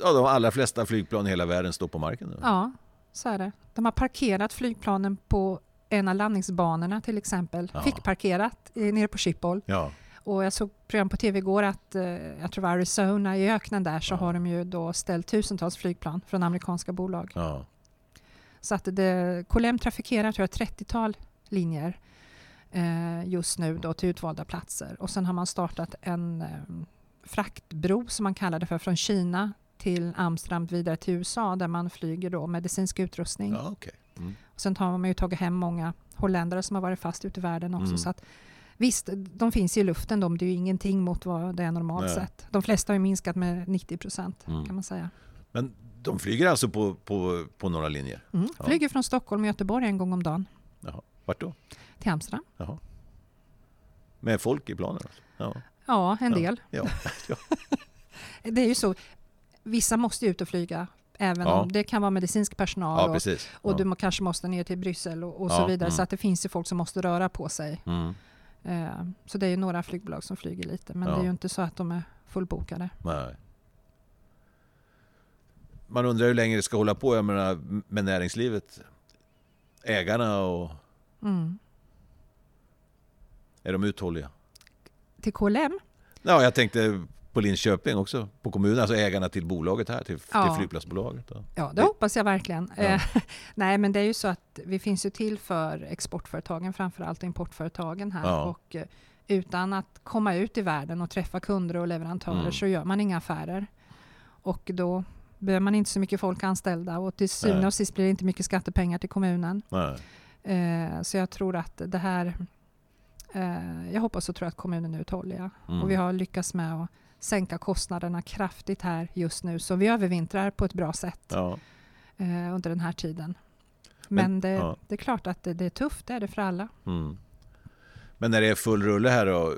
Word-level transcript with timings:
ja, 0.00 0.12
de 0.14 0.24
allra 0.24 0.50
flesta 0.50 0.86
flygplan 0.86 1.26
i 1.26 1.30
hela 1.30 1.46
världen 1.46 1.72
står 1.72 1.88
på 1.88 1.98
marken? 1.98 2.28
Nu? 2.28 2.36
Ja, 2.42 2.72
så 3.12 3.28
är 3.28 3.38
det. 3.38 3.52
De 3.74 3.84
har 3.84 3.92
parkerat 3.92 4.52
flygplanen 4.52 5.16
på 5.28 5.60
en 5.88 6.08
av 6.08 6.14
landningsbanorna 6.14 7.00
till 7.00 7.18
exempel. 7.18 7.70
Ja. 7.74 7.80
Fick 7.82 8.02
parkerat 8.02 8.70
eh, 8.74 8.82
nere 8.94 9.08
på 9.08 9.18
Schiphol. 9.18 9.60
Ja. 9.66 9.90
Och 10.24 10.44
jag 10.44 10.52
såg 10.52 10.70
program 10.88 11.08
på 11.08 11.16
tv 11.16 11.38
igår 11.38 11.62
att, 11.62 11.94
eh, 11.94 12.02
jag 12.02 12.52
tror 12.52 12.62
det 12.62 12.68
var 12.68 12.74
Arizona, 12.74 13.36
i 13.36 13.50
öknen 13.50 13.82
där 13.82 14.00
så 14.00 14.14
Ja. 14.14 14.18
har 14.18 14.32
de 14.32 14.46
ju 14.46 14.64
då 14.64 14.92
ställt 14.92 15.26
tusentals 15.26 15.76
flygplan 15.76 16.20
från 16.26 16.42
amerikanska 16.42 16.92
bolag. 16.92 17.30
ja. 17.34 17.64
Så 18.60 18.74
att 18.74 18.88
det, 18.92 19.44
KLM 19.48 19.78
trafikerar 19.78 20.32
tror 20.32 20.48
jag 20.52 20.68
30-tal 20.68 21.16
linjer 21.48 21.98
eh, 22.70 23.28
just 23.28 23.58
nu 23.58 23.78
då 23.78 23.92
till 23.92 24.08
utvalda 24.08 24.44
platser. 24.44 24.96
Och 25.00 25.10
sen 25.10 25.26
har 25.26 25.32
man 25.32 25.46
startat 25.46 25.94
en 26.02 26.42
eh, 26.42 26.48
fraktbro 27.24 28.08
som 28.08 28.24
man 28.24 28.34
kallar 28.34 28.58
det 28.58 28.66
för 28.66 28.78
från 28.78 28.96
Kina 28.96 29.52
till 29.78 30.12
Amsterdam 30.16 30.66
vidare 30.66 30.96
till 30.96 31.14
USA 31.14 31.56
där 31.56 31.68
man 31.68 31.90
flyger 31.90 32.30
då 32.30 32.46
medicinsk 32.46 32.98
utrustning. 32.98 33.52
ja 33.52 33.68
okej. 33.72 33.92
Mm. 34.18 34.34
Och 34.54 34.60
sen 34.60 34.76
har 34.76 34.98
man 34.98 35.08
ju 35.10 35.14
tagit 35.14 35.40
hem 35.40 35.54
många 35.54 35.92
holländare 36.14 36.62
som 36.62 36.74
har 36.74 36.80
varit 36.82 37.00
fast 37.00 37.24
ute 37.24 37.40
i 37.40 37.42
världen 37.42 37.74
också. 37.74 37.86
Mm. 37.86 37.98
Så 37.98 38.08
att, 38.10 38.22
visst, 38.76 39.08
de 39.14 39.52
finns 39.52 39.76
i 39.76 39.84
luften 39.84 40.20
de, 40.20 40.38
det 40.38 40.44
är 40.44 40.46
ju 40.46 40.54
ingenting 40.54 41.00
mot 41.00 41.26
vad 41.26 41.56
det 41.56 41.62
är 41.64 41.72
normalt 41.72 42.06
Nej. 42.06 42.14
sett. 42.14 42.46
De 42.50 42.62
flesta 42.62 42.92
har 42.92 42.94
ju 42.94 43.00
minskat 43.00 43.36
med 43.36 43.68
90 43.68 43.96
procent 43.96 44.44
Mm. 44.48 44.66
kan 44.66 44.74
man 44.74 44.84
säga. 44.84 45.10
Men 45.52 45.72
de 46.02 46.18
flyger 46.18 46.46
alltså 46.46 46.68
på, 46.68 46.94
på, 46.94 47.46
på 47.58 47.68
några 47.68 47.88
linjer? 47.88 48.24
Mm. 48.32 48.48
Ja. 48.58 48.64
Flyger 48.64 48.88
från 48.88 49.02
Stockholm 49.02 49.42
och 49.42 49.46
Göteborg 49.46 49.86
en 49.86 49.98
gång 49.98 50.12
om 50.12 50.22
dagen 50.22 50.46
Jaha. 50.80 51.00
Vart 51.24 51.40
då? 51.40 51.54
till 51.98 52.10
Amsterdam. 52.10 52.44
Jaha. 52.56 52.78
Med 54.20 54.40
folk 54.40 54.70
i 54.70 54.74
planen? 54.74 55.00
Alltså. 55.04 55.20
Ja. 55.36 55.54
Ja, 55.86 56.16
en 56.20 56.32
del. 56.32 56.60
Ja. 56.70 56.86
ja. 57.28 57.36
Det 58.42 58.60
är 58.62 58.66
ju 58.68 58.74
så, 58.74 58.94
vissa 59.62 59.96
måste 59.96 60.26
ut 60.26 60.40
och 60.40 60.48
flyga. 60.48 60.86
Även 61.18 61.46
Ja. 61.46 61.60
om 61.60 61.72
det 61.72 61.82
kan 61.84 62.02
vara 62.02 62.10
medicinsk 62.10 62.56
personal 62.56 63.10
och, 63.10 63.22
och 63.52 63.76
du 63.76 63.84
må, 63.84 63.94
kanske 63.94 64.22
måste 64.22 64.48
ner 64.48 64.64
till 64.64 64.78
Bryssel 64.78 65.24
och, 65.24 65.40
och 65.42 65.50
så 65.50 65.66
vidare. 65.66 65.86
mm. 65.86 65.96
Så 65.96 66.02
att 66.02 66.10
det 66.10 66.16
finns 66.16 66.44
ju 66.44 66.48
folk 66.48 66.66
som 66.66 66.78
måste 66.78 67.00
röra 67.00 67.28
på 67.28 67.48
sig. 67.48 67.82
Mm. 67.86 68.14
Eh, 68.64 69.04
så 69.26 69.38
det 69.38 69.46
är 69.46 69.50
ju 69.50 69.56
några 69.56 69.82
flygbolag 69.82 70.24
som 70.24 70.36
flyger 70.36 70.64
lite, 70.68 70.94
men 70.94 71.08
det 71.08 71.14
är 71.20 71.22
ju 71.24 71.30
inte 71.30 71.48
så 71.48 71.62
att 71.62 71.76
de 71.76 71.92
är 71.92 72.02
fullbokade. 72.26 72.90
Nej. 73.04 73.36
Man 75.92 76.06
undrar 76.06 76.26
hur 76.26 76.34
länge 76.34 76.56
det 76.56 76.62
ska 76.62 76.76
hålla 76.76 76.94
på 76.94 77.16
jag 77.16 77.24
menar, 77.24 77.58
med 77.88 78.04
näringslivet. 78.04 78.80
Ägarna 79.82 80.40
och... 80.40 80.70
Mm. 81.22 81.58
Är 83.62 83.72
de 83.72 83.84
uthålliga? 83.84 84.30
Till 85.20 85.32
KLM? 85.32 85.78
Ja, 86.22 86.42
jag 86.42 86.54
tänkte 86.54 87.02
på 87.32 87.40
Linköping 87.40 87.96
också. 87.96 88.28
På 88.42 88.50
kommunen, 88.50 88.78
alltså 88.80 88.96
ägarna 88.96 89.28
till 89.28 89.46
bolaget 89.46 89.88
här, 89.88 90.02
till, 90.04 90.18
Ja. 90.32 90.44
till 90.46 90.56
flygplatsbolaget. 90.56 91.24
Ja. 91.54 91.68
Det 91.68 91.72
Det- 91.74 91.82
hoppas 91.82 92.16
jag 92.16 92.24
verkligen. 92.24 92.72
Ja. 92.76 92.82
Eh, 92.82 93.00
Nej, 93.54 93.78
men 93.78 93.92
det 93.92 94.00
är 94.00 94.04
ju 94.04 94.14
så 94.14 94.28
att 94.28 94.60
vi 94.64 94.78
finns 94.78 95.06
ju 95.06 95.10
till 95.10 95.38
för 95.38 95.82
exportföretagen 95.90 96.72
framförallt 96.72 97.18
och 97.18 97.24
importföretagen 97.24 98.12
här. 98.12 98.28
Ja. 98.28 98.44
Och 98.44 98.76
eh, 98.76 98.84
utan 99.28 99.72
att 99.72 100.00
komma 100.04 100.34
ut 100.34 100.58
i 100.58 100.62
världen 100.62 101.00
och 101.00 101.10
träffa 101.10 101.40
kunder 101.40 101.76
och 101.76 101.86
leverantörer 101.88 102.40
Mm. 102.40 102.52
så 102.52 102.66
gör 102.66 102.84
man 102.84 103.00
inga 103.00 103.16
affärer. 103.16 103.66
Och 104.42 104.70
då 104.74 105.04
behöver 105.40 105.60
man 105.60 105.74
inte 105.74 105.90
så 105.90 106.00
mycket 106.00 106.20
folk 106.20 106.42
anställda 106.44 106.98
och 106.98 107.16
till 107.16 107.28
syvende 107.30 107.66
och 107.66 107.74
sist 107.74 107.94
blir 107.94 108.04
det 108.04 108.10
inte 108.10 108.24
mycket 108.24 108.44
skattepengar 108.46 108.98
till 108.98 109.08
kommunen. 109.08 109.62
Eh, 110.42 111.02
Så 111.02 111.16
jag 111.16 111.30
tror 111.30 111.56
att 111.56 111.82
det 111.86 111.98
här... 111.98 112.34
eh, 113.32 113.92
Jag 113.92 114.00
hoppas 114.00 114.28
och 114.28 114.36
tror 114.36 114.48
att 114.48 114.56
kommunen 114.56 114.94
är 114.94 115.00
uthålliga. 115.00 115.50
Mm. 115.68 115.82
Och 115.82 115.90
vi 115.90 115.94
har 115.94 116.12
lyckats 116.12 116.54
med 116.54 116.74
att 116.82 116.88
sänka 117.18 117.58
kostnaderna 117.58 118.22
kraftigt 118.22 118.82
här 118.82 119.08
just 119.14 119.44
nu. 119.44 119.58
Så 119.58 119.74
vi 119.76 119.86
övervintrar 119.86 120.50
på 120.50 120.64
ett 120.64 120.74
bra 120.74 120.92
sätt 120.92 121.20
Ja. 121.28 121.58
eh, 122.16 122.54
under 122.54 122.70
den 122.70 122.80
här 122.80 122.92
tiden. 122.92 123.34
Men- 124.08 124.24
Men, 124.32 124.40
det, 124.40 124.48
ja. 124.48 124.76
det 124.88 124.94
är 124.94 124.96
klart 124.96 125.26
att 125.26 125.42
det, 125.42 125.54
det 125.54 125.64
är 125.64 125.70
tufft, 125.70 126.06
det 126.06 126.14
är 126.14 126.20
det 126.20 126.28
för 126.28 126.42
alla. 126.42 126.68
Mm. 126.86 127.16
Men 128.18 128.30
när 128.30 128.40
det 128.40 128.48
är 128.48 128.54
full 128.54 128.82
rulle 128.82 129.08
här 129.10 129.26
då, 129.26 129.54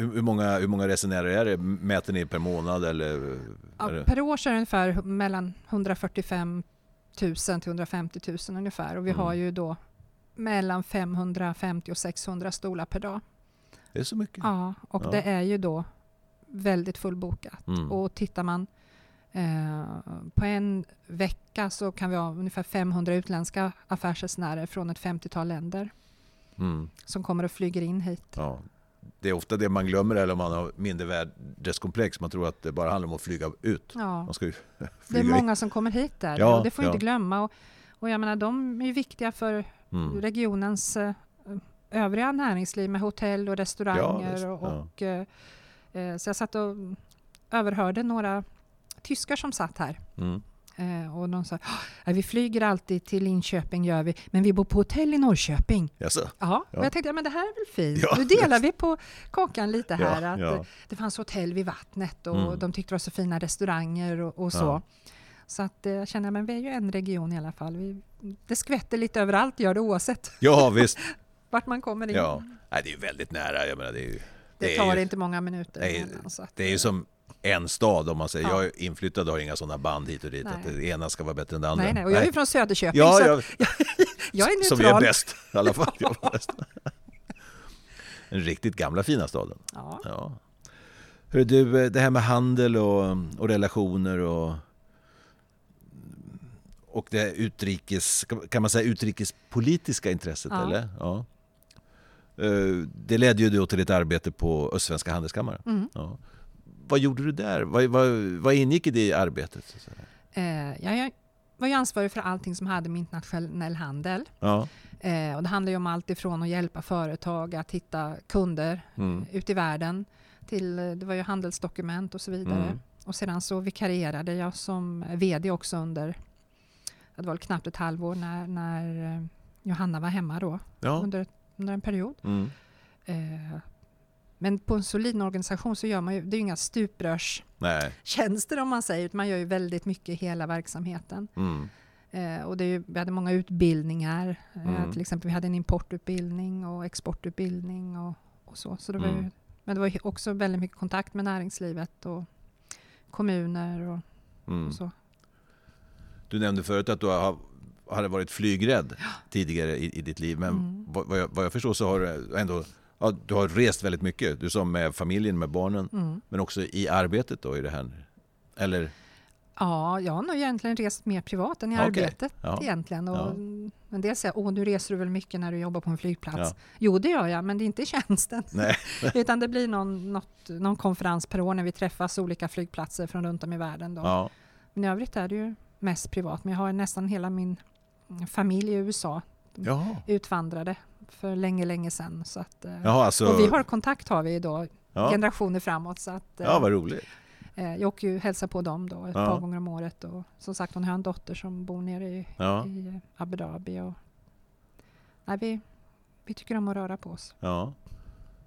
hur, 0.00 0.22
många, 0.22 0.58
hur 0.58 0.66
många 0.68 0.88
resenärer 0.88 1.28
är 1.30 1.44
det? 1.44 1.56
Mäter 1.56 2.12
ni 2.12 2.26
per 2.26 2.38
månad 2.38 2.84
eller? 2.84 3.38
Ja, 3.78 3.90
per 4.06 4.20
år 4.20 4.36
så 4.36 4.48
är 4.48 4.52
det 4.52 4.56
ungefär 4.58 4.92
mellan 5.02 5.54
145 5.68 6.62
000 7.22 7.34
till 7.36 7.60
150 7.66 8.20
000 8.26 8.38
ungefär. 8.58 8.96
Och 8.96 9.06
vi 9.06 9.10
Mm. 9.10 9.20
har 9.22 9.34
ju 9.34 9.50
då 9.50 9.76
mellan 10.34 10.82
550 10.82 11.90
och 11.92 11.98
600 11.98 12.52
stolar 12.52 12.84
per 12.84 13.00
dag. 13.00 13.20
Det 13.92 13.98
är 14.00 14.04
så 14.04 14.16
mycket? 14.16 14.44
Ja, 14.44 14.74
och 14.88 15.04
Ja. 15.04 15.10
det 15.10 15.22
är 15.22 15.40
ju 15.40 15.58
då 15.58 15.84
väldigt 16.46 16.98
fullbokat. 16.98 17.66
Mm. 17.66 17.92
Och 17.92 18.14
tittar 18.14 18.42
man 18.42 18.66
eh, 19.32 19.84
på 20.34 20.44
en 20.44 20.84
vecka 21.06 21.70
så 21.70 21.92
kan 21.92 22.10
vi 22.10 22.16
ha 22.16 22.30
ungefär 22.30 22.62
500 22.62 23.14
utländska 23.14 23.72
affärsresenärer 23.88 24.66
från 24.66 24.90
ett 24.90 24.98
50-tal 24.98 25.48
länder 25.48 25.90
Mm. 26.58 26.90
som 27.04 27.22
kommer 27.22 27.44
och 27.44 27.50
flyger 27.50 27.82
in 27.82 28.00
hit. 28.00 28.24
Ja. 28.36 28.58
Det 29.20 29.28
är 29.28 29.32
ofta 29.32 29.56
det 29.56 29.68
man 29.68 29.86
glömmer 29.86 30.16
eller 30.16 30.32
om 30.32 30.38
man 30.38 30.52
har 30.52 30.72
mindre 30.76 31.06
värdeskomplex. 31.06 32.20
Man 32.20 32.30
tror 32.30 32.48
att 32.48 32.62
det 32.62 32.72
bara 32.72 32.90
handlar 32.90 33.08
om 33.08 33.14
att 33.14 33.20
flyga 33.22 33.50
ut. 33.62 33.92
Ja. 33.94 34.28
Ju 34.40 34.52
Det 34.78 34.84
är 34.84 34.90
flyga 35.00 35.20
in. 35.24 35.30
många 35.30 35.56
som 35.56 35.70
kommer 35.70 35.90
hit 35.90 36.20
där 36.20 36.38
Ja, 36.38 36.58
och 36.58 36.64
det 36.64 36.70
får 36.70 36.84
ja. 36.84 36.88
inte 36.90 36.98
glömma. 36.98 37.40
Och, 37.40 37.52
och 37.98 38.10
jag 38.10 38.20
menar, 38.20 38.36
de 38.36 38.82
är 38.82 38.86
ju 38.86 38.92
viktiga 38.92 39.32
för 39.32 39.64
Mm. 39.92 40.20
regionens 40.20 40.96
eh, 40.96 41.12
övriga 41.90 42.32
näringsliv 42.32 42.90
med 42.90 43.00
hotell 43.00 43.48
och 43.48 43.56
restauranger. 43.56 44.32
visst, 44.32 44.44
och, 44.44 44.50
ja. 44.62 44.86
och, 44.94 45.02
eh, 45.02 45.24
eh, 45.92 46.16
så 46.16 46.28
jag 46.28 46.36
satt 46.36 46.54
och 46.54 46.76
överhörde 47.50 48.02
några 48.02 48.44
tyskar 49.02 49.36
som 49.36 49.52
satt 49.52 49.78
här 49.78 50.00
Mm. 50.18 50.42
Eh, 50.80 51.18
och 51.18 51.28
de 51.28 51.44
sa, 51.44 51.58
"Ja, 52.04 52.12
vi 52.12 52.22
flyger 52.22 52.60
alltid 52.60 53.04
till 53.04 53.24
Linköping 53.24 53.84
gör 53.84 54.02
vi, 54.02 54.14
men 54.26 54.42
vi 54.42 54.52
bor 54.52 54.64
på 54.64 54.78
hotell 54.78 55.14
i 55.14 55.18
Norrköping. 55.18 55.92
Jaså? 55.98 56.20
Ja, 56.38 56.64
Ja. 56.70 56.78
och 56.78 56.84
jag 56.84 56.92
tänkte, 56.92 57.12
men 57.12 57.24
det 57.24 57.30
här 57.30 57.40
är 57.42 57.54
väl 57.66 57.74
fint. 57.74 58.02
Ja, 58.02 58.14
Nu 58.18 58.24
delar 58.24 58.60
vi 58.60 58.72
på 58.72 58.96
kakan 59.30 59.70
lite 59.70 59.94
här. 59.94 60.22
Ja, 60.22 60.32
att 60.34 60.40
ja. 60.40 60.64
Det 60.88 60.96
fanns 60.96 61.16
hotell 61.18 61.52
vid 61.54 61.66
vattnet 61.66 62.26
och 62.26 62.36
Mm. 62.36 62.58
de 62.58 62.72
tyckte 62.72 62.90
det 62.90 62.94
var 62.94 62.98
så 62.98 63.10
fina 63.10 63.38
restauranger 63.38 64.20
och, 64.20 64.38
och 64.38 64.52
så. 64.52 64.82
Så 65.46 65.62
att 65.62 65.86
eh, 65.86 65.92
jag 65.92 66.08
känner, 66.08 66.30
men 66.30 66.46
vi 66.46 66.52
är 66.52 66.58
ju 66.58 66.68
en 66.68 66.92
region 66.92 67.32
i 67.32 67.38
alla 67.38 67.52
fall. 67.52 67.76
Vi, 67.76 68.02
det 68.46 68.56
skvätter 68.56 68.98
lite 68.98 69.20
överallt, 69.20 69.60
gör 69.60 69.74
det 69.74 69.80
oavsett 69.80 70.32
Ja, 70.40 70.70
visst. 70.70 70.98
vart 71.50 71.66
man 71.66 71.80
kommer 71.82 72.08
in. 72.08 72.14
Ja. 72.14 72.42
Nej, 72.70 72.80
det 72.84 72.90
är 72.90 72.92
ju 72.92 72.98
väldigt 72.98 73.30
nära. 73.32 73.66
Jag 73.66 73.78
menar, 73.78 73.92
det 73.92 73.98
är 74.00 74.08
ju, 74.12 74.18
Det 74.58 74.74
är 74.76 74.78
tar 74.78 74.96
ju, 74.96 75.02
inte 75.02 75.16
många 75.16 75.40
minuter. 75.40 75.80
Nej, 75.80 76.06
Det 76.54 76.62
är 76.64 76.68
ju 76.68 76.74
eh, 76.74 76.78
som 76.78 77.06
en 77.42 77.68
stad 77.68 78.08
om 78.08 78.18
man 78.18 78.28
säger. 78.28 78.48
Ja. 78.48 78.54
Jag 78.54 78.64
är 78.64 78.82
inflyttad 78.82 79.28
och 79.28 79.34
har 79.34 79.38
inga 79.40 79.56
sådana 79.56 79.78
band 79.78 80.08
hit 80.08 80.24
och 80.24 80.30
dit. 80.30 80.44
Nej. 80.44 80.52
Att 80.66 80.74
det 80.76 80.84
ena 80.84 81.10
ska 81.10 81.24
vara 81.24 81.34
bättre 81.34 81.56
än 81.56 81.62
det 81.62 81.68
andra. 81.68 81.84
Nej, 81.84 81.94
nej, 81.94 82.04
och 82.04 82.12
jag 82.12 82.22
är 82.22 82.26
ju 82.26 82.32
från 82.32 82.46
Söderköping 82.46 82.98
Ja, 82.98 83.20
jag, 83.20 83.38
att 83.38 83.44
jag 84.32 84.48
är 84.52 84.64
som 84.64 84.78
neutral. 84.78 85.02
är 85.02 85.06
bäst 85.06 85.36
i 85.54 85.58
alla 85.58 85.72
fall. 85.72 85.92
Jag. 85.98 86.16
Den 88.30 88.40
riktigt 88.44 88.76
gamla 88.76 89.02
fina 89.02 89.28
staden. 89.28 89.58
Ja. 89.74 90.00
Ja. 90.04 90.32
Hörru 91.28 91.44
du, 91.44 91.84
eh, 91.84 91.90
det 91.90 92.00
här 92.00 92.10
med 92.10 92.22
handel 92.22 92.76
och, 92.76 93.16
och 93.38 93.48
relationer 93.48 94.18
och 94.18 94.54
och 96.92 97.06
det 97.10 97.32
utrikes, 97.32 98.24
kan 98.48 98.62
man 98.62 98.70
säga 98.70 98.90
utrikespolitiska 98.90 100.10
intresset 100.10 100.52
Ja. 100.54 100.62
eller? 100.66 100.88
Ja. 100.98 101.24
Eh, 102.36 102.86
Det 103.06 103.18
ledde 103.18 103.42
ju 103.42 103.50
då 103.50 103.66
till 103.66 103.80
ett 103.80 103.90
arbete 103.90 104.30
på 104.30 104.70
Östsvenska 104.74 105.12
Handelskammaren. 105.12 105.62
Mm. 105.66 105.88
Ja. 105.94 106.18
Vad 106.90 107.00
gjorde 107.00 107.22
du 107.24 107.32
där? 107.32 107.62
Vad, 107.62 107.84
vad, 107.84 108.08
vad 108.22 108.54
ingick 108.54 108.86
i 108.86 108.90
det 108.90 109.12
arbetet? 109.12 109.76
Eh, 110.32 110.84
jag 110.84 110.96
jag 110.98 111.10
var 111.56 111.68
ju 111.68 111.74
ansvarig 111.74 112.12
för 112.12 112.20
allting 112.20 112.54
som 112.56 112.66
hade 112.66 112.88
med 112.88 112.98
internationell 112.98 113.74
handel. 113.76 114.28
Ja. 114.40 114.68
Eh, 115.00 115.36
och 115.36 115.42
det 115.42 115.48
handlar 115.48 115.70
ju 115.70 115.76
om 115.76 115.86
allt 115.86 116.10
ifrån 116.10 116.42
att 116.42 116.48
hjälpa 116.48 116.82
företag 116.82 117.54
att 117.54 117.70
hitta 117.70 118.14
kunder 118.26 118.80
Mm. 118.96 119.24
ute 119.32 119.52
i 119.52 119.54
världen 119.54 120.04
till, 120.46 120.78
eh, 120.78 120.90
det 120.90 121.06
var 121.06 121.14
ju 121.14 121.22
handelsdokument 121.22 122.14
och 122.14 122.20
så 122.20 122.30
vidare. 122.30 122.64
Mm. 122.64 122.80
Och 123.04 123.14
sedan 123.14 123.40
så 123.40 123.60
vikarierade 123.60 124.34
jag 124.34 124.56
som 124.56 125.04
VD 125.14 125.50
också 125.50 125.76
under, 125.76 126.14
det 127.16 127.22
var 127.26 127.36
knappt 127.36 127.66
ett 127.66 127.76
halvår 127.76 128.14
när, 128.14 128.46
när 128.46 129.16
eh, 129.16 129.24
Johanna 129.62 130.00
var 130.00 130.08
hemma 130.08 130.38
då, 130.40 130.58
Ja. 130.80 131.00
under, 131.04 131.26
under 131.56 131.74
en 131.74 131.80
period. 131.80 132.14
Mm. 132.24 132.50
Eh, 133.04 133.58
men 134.42 134.58
på 134.58 134.74
en 134.74 134.82
solid 134.82 135.22
organisation 135.22 135.76
så 135.76 135.86
gör 135.86 136.00
man 136.00 136.14
ju, 136.14 136.20
det 136.20 136.36
är 136.36 136.38
ju 136.38 136.42
inga 136.42 136.56
stuprörstjänster 136.56 138.60
om 138.60 138.68
man 138.68 138.82
säger, 138.82 139.06
utan 139.06 139.16
man 139.16 139.28
gör 139.28 139.36
ju 139.38 139.44
väldigt 139.44 139.84
mycket 139.84 140.08
i 140.08 140.14
hela 140.14 140.46
verksamheten. 140.46 141.28
Mm. 141.36 141.68
Eh, 142.10 142.42
och 142.46 142.56
det 142.56 142.64
är 142.64 142.68
ju, 142.68 142.82
vi 142.86 142.98
hade 142.98 143.10
många 143.12 143.32
utbildningar, 143.32 144.36
eh, 144.52 144.68
Mm. 144.76 144.92
till 144.92 145.00
exempel 145.00 145.28
vi 145.28 145.34
hade 145.34 145.46
en 145.46 145.54
importutbildning 145.54 146.66
och 146.66 146.86
exportutbildning 146.86 147.98
och, 147.98 148.14
och 148.44 148.58
så. 148.58 148.76
så 148.76 148.92
det 148.92 148.98
var 148.98 149.06
ju, 149.06 149.12
Mm. 149.12 149.30
men 149.64 149.74
det 149.76 149.80
var 149.80 149.86
ju 149.88 149.98
också 150.02 150.32
väldigt 150.32 150.60
mycket 150.60 150.76
kontakt 150.76 151.14
med 151.14 151.24
näringslivet 151.24 152.06
och 152.06 152.24
kommuner 153.10 153.80
och, 153.88 153.98
Mm. 154.46 154.68
och 154.68 154.74
så. 154.74 154.90
Du 156.28 156.38
nämnde 156.38 156.62
förut 156.62 156.88
att 156.88 157.00
du 157.00 157.06
har, 157.06 157.36
hade 157.90 158.08
varit 158.08 158.30
flygrädd 158.30 158.94
tidigare 159.30 159.76
i, 159.76 159.98
i 159.98 160.02
ditt 160.02 160.20
liv. 160.20 160.38
Men 160.38 160.48
Mm. 160.50 160.84
vad, 160.88 161.06
vad, 161.06 161.18
jag, 161.18 161.28
vad 161.32 161.44
jag 161.44 161.52
förstår 161.52 161.74
så 161.74 161.88
har 161.88 162.00
du 162.00 162.38
ändå 162.38 162.64
ja, 163.00 163.10
du 163.26 163.34
har 163.34 163.48
rest 163.48 163.82
väldigt 163.84 164.02
mycket. 164.02 164.40
Du 164.40 164.50
som 164.50 164.72
med 164.72 164.94
familjen, 164.94 165.38
med 165.38 165.48
barnen, 165.50 165.88
Mm. 165.92 166.20
men 166.28 166.40
också 166.40 166.62
i 166.62 166.88
arbetet 166.88 167.42
då 167.42 167.56
i 167.56 167.60
det 167.60 167.70
här. 167.70 168.06
Eller? 168.56 168.90
Ja, 169.58 170.00
jag 170.00 170.12
har 170.12 170.22
nog 170.22 170.36
egentligen 170.36 170.76
rest 170.76 171.06
mer 171.06 171.20
privat 171.20 171.62
än 171.62 171.72
i 171.72 171.76
Okej. 171.76 171.86
arbetet 171.86 172.32
Ja. 172.42 172.58
egentligen. 172.62 173.08
Och, 173.08 173.16
Ja. 173.16 173.34
En 173.92 174.00
del 174.00 174.16
säger, 174.16 174.38
åh 174.38 174.52
nu 174.52 174.64
reser 174.64 174.94
du 174.94 174.98
väl 174.98 175.10
mycket 175.10 175.40
när 175.40 175.52
du 175.52 175.58
jobbar 175.58 175.80
på 175.80 175.90
en 175.90 175.98
flygplats. 175.98 176.38
Ja. 176.38 176.56
Jo 176.78 176.98
det 176.98 177.08
gör 177.08 177.26
jag, 177.26 177.44
men 177.44 177.58
det 177.58 177.64
är 177.64 177.66
inte 177.66 177.82
i 177.82 177.86
tjänsten. 177.86 178.42
Nej. 178.52 178.76
Utan 179.14 179.40
det 179.40 179.48
blir 179.48 179.68
någon, 179.68 180.12
något, 180.12 180.48
någon 180.48 180.76
konferens 180.76 181.26
per 181.26 181.40
år 181.40 181.54
när 181.54 181.64
vi 181.64 181.72
träffas 181.72 182.18
olika 182.18 182.48
flygplatser 182.48 183.06
från 183.06 183.24
runt 183.26 183.44
om 183.44 183.52
i 183.52 183.56
världen. 183.56 183.94
Då. 183.94 184.02
Ja. 184.02 184.30
Men 184.74 184.84
i 184.84 184.88
övrigt 184.88 185.16
är 185.16 185.28
det 185.28 185.34
ju 185.34 185.54
mest 185.78 186.10
privat. 186.10 186.44
Men 186.44 186.52
jag 186.52 186.58
har 186.58 186.72
nästan 186.72 187.08
hela 187.08 187.30
min 187.30 187.56
familj 188.30 188.70
i 188.72 188.74
USA 188.74 189.22
Jaha. 189.54 189.96
utvandrade 190.06 190.76
för 191.12 191.36
länge, 191.36 191.64
länge 191.64 191.90
sedan. 191.90 192.24
Så 192.24 192.40
att, 192.40 192.64
eh, 192.64 192.82
Jaha, 192.84 193.04
alltså. 193.04 193.26
Och 193.32 193.40
vi 193.40 193.46
har 193.46 193.62
kontakt 193.62 194.08
har 194.08 194.22
vi 194.22 194.38
då, 194.38 194.66
ja. 194.92 195.10
generationer 195.10 195.60
framåt. 195.60 195.98
Så 195.98 196.10
att, 196.10 196.40
eh, 196.40 196.46
ja, 196.46 196.58
vad 196.58 196.72
roligt. 196.72 197.04
eh, 197.54 197.76
jag 197.76 197.88
åker 197.88 198.08
ju 198.08 198.16
och 198.16 198.22
hälsar 198.22 198.46
på 198.46 198.62
dem 198.62 198.88
då 198.88 199.06
ett 199.06 199.14
Ja. 199.14 199.26
par 199.26 199.40
gånger 199.40 199.56
om 199.56 199.68
året. 199.68 200.04
Och 200.04 200.22
som 200.38 200.54
sagt, 200.54 200.74
hon 200.74 200.84
har 200.84 200.94
en 200.94 201.02
dotter 201.02 201.34
som 201.34 201.64
bor 201.64 201.82
nere 201.82 202.04
i, 202.08 202.28
Ja. 202.36 202.66
i 202.66 202.86
eh, 202.88 202.94
Abu 203.22 203.36
Dhabi. 203.36 203.80
Och, 203.80 203.92
nej, 205.24 205.38
vi, 205.40 205.60
vi 206.24 206.34
tycker 206.34 206.56
om 206.56 206.68
att 206.68 206.76
röra 206.76 206.96
på 206.96 207.10
oss. 207.10 207.34
ja. 207.40 207.72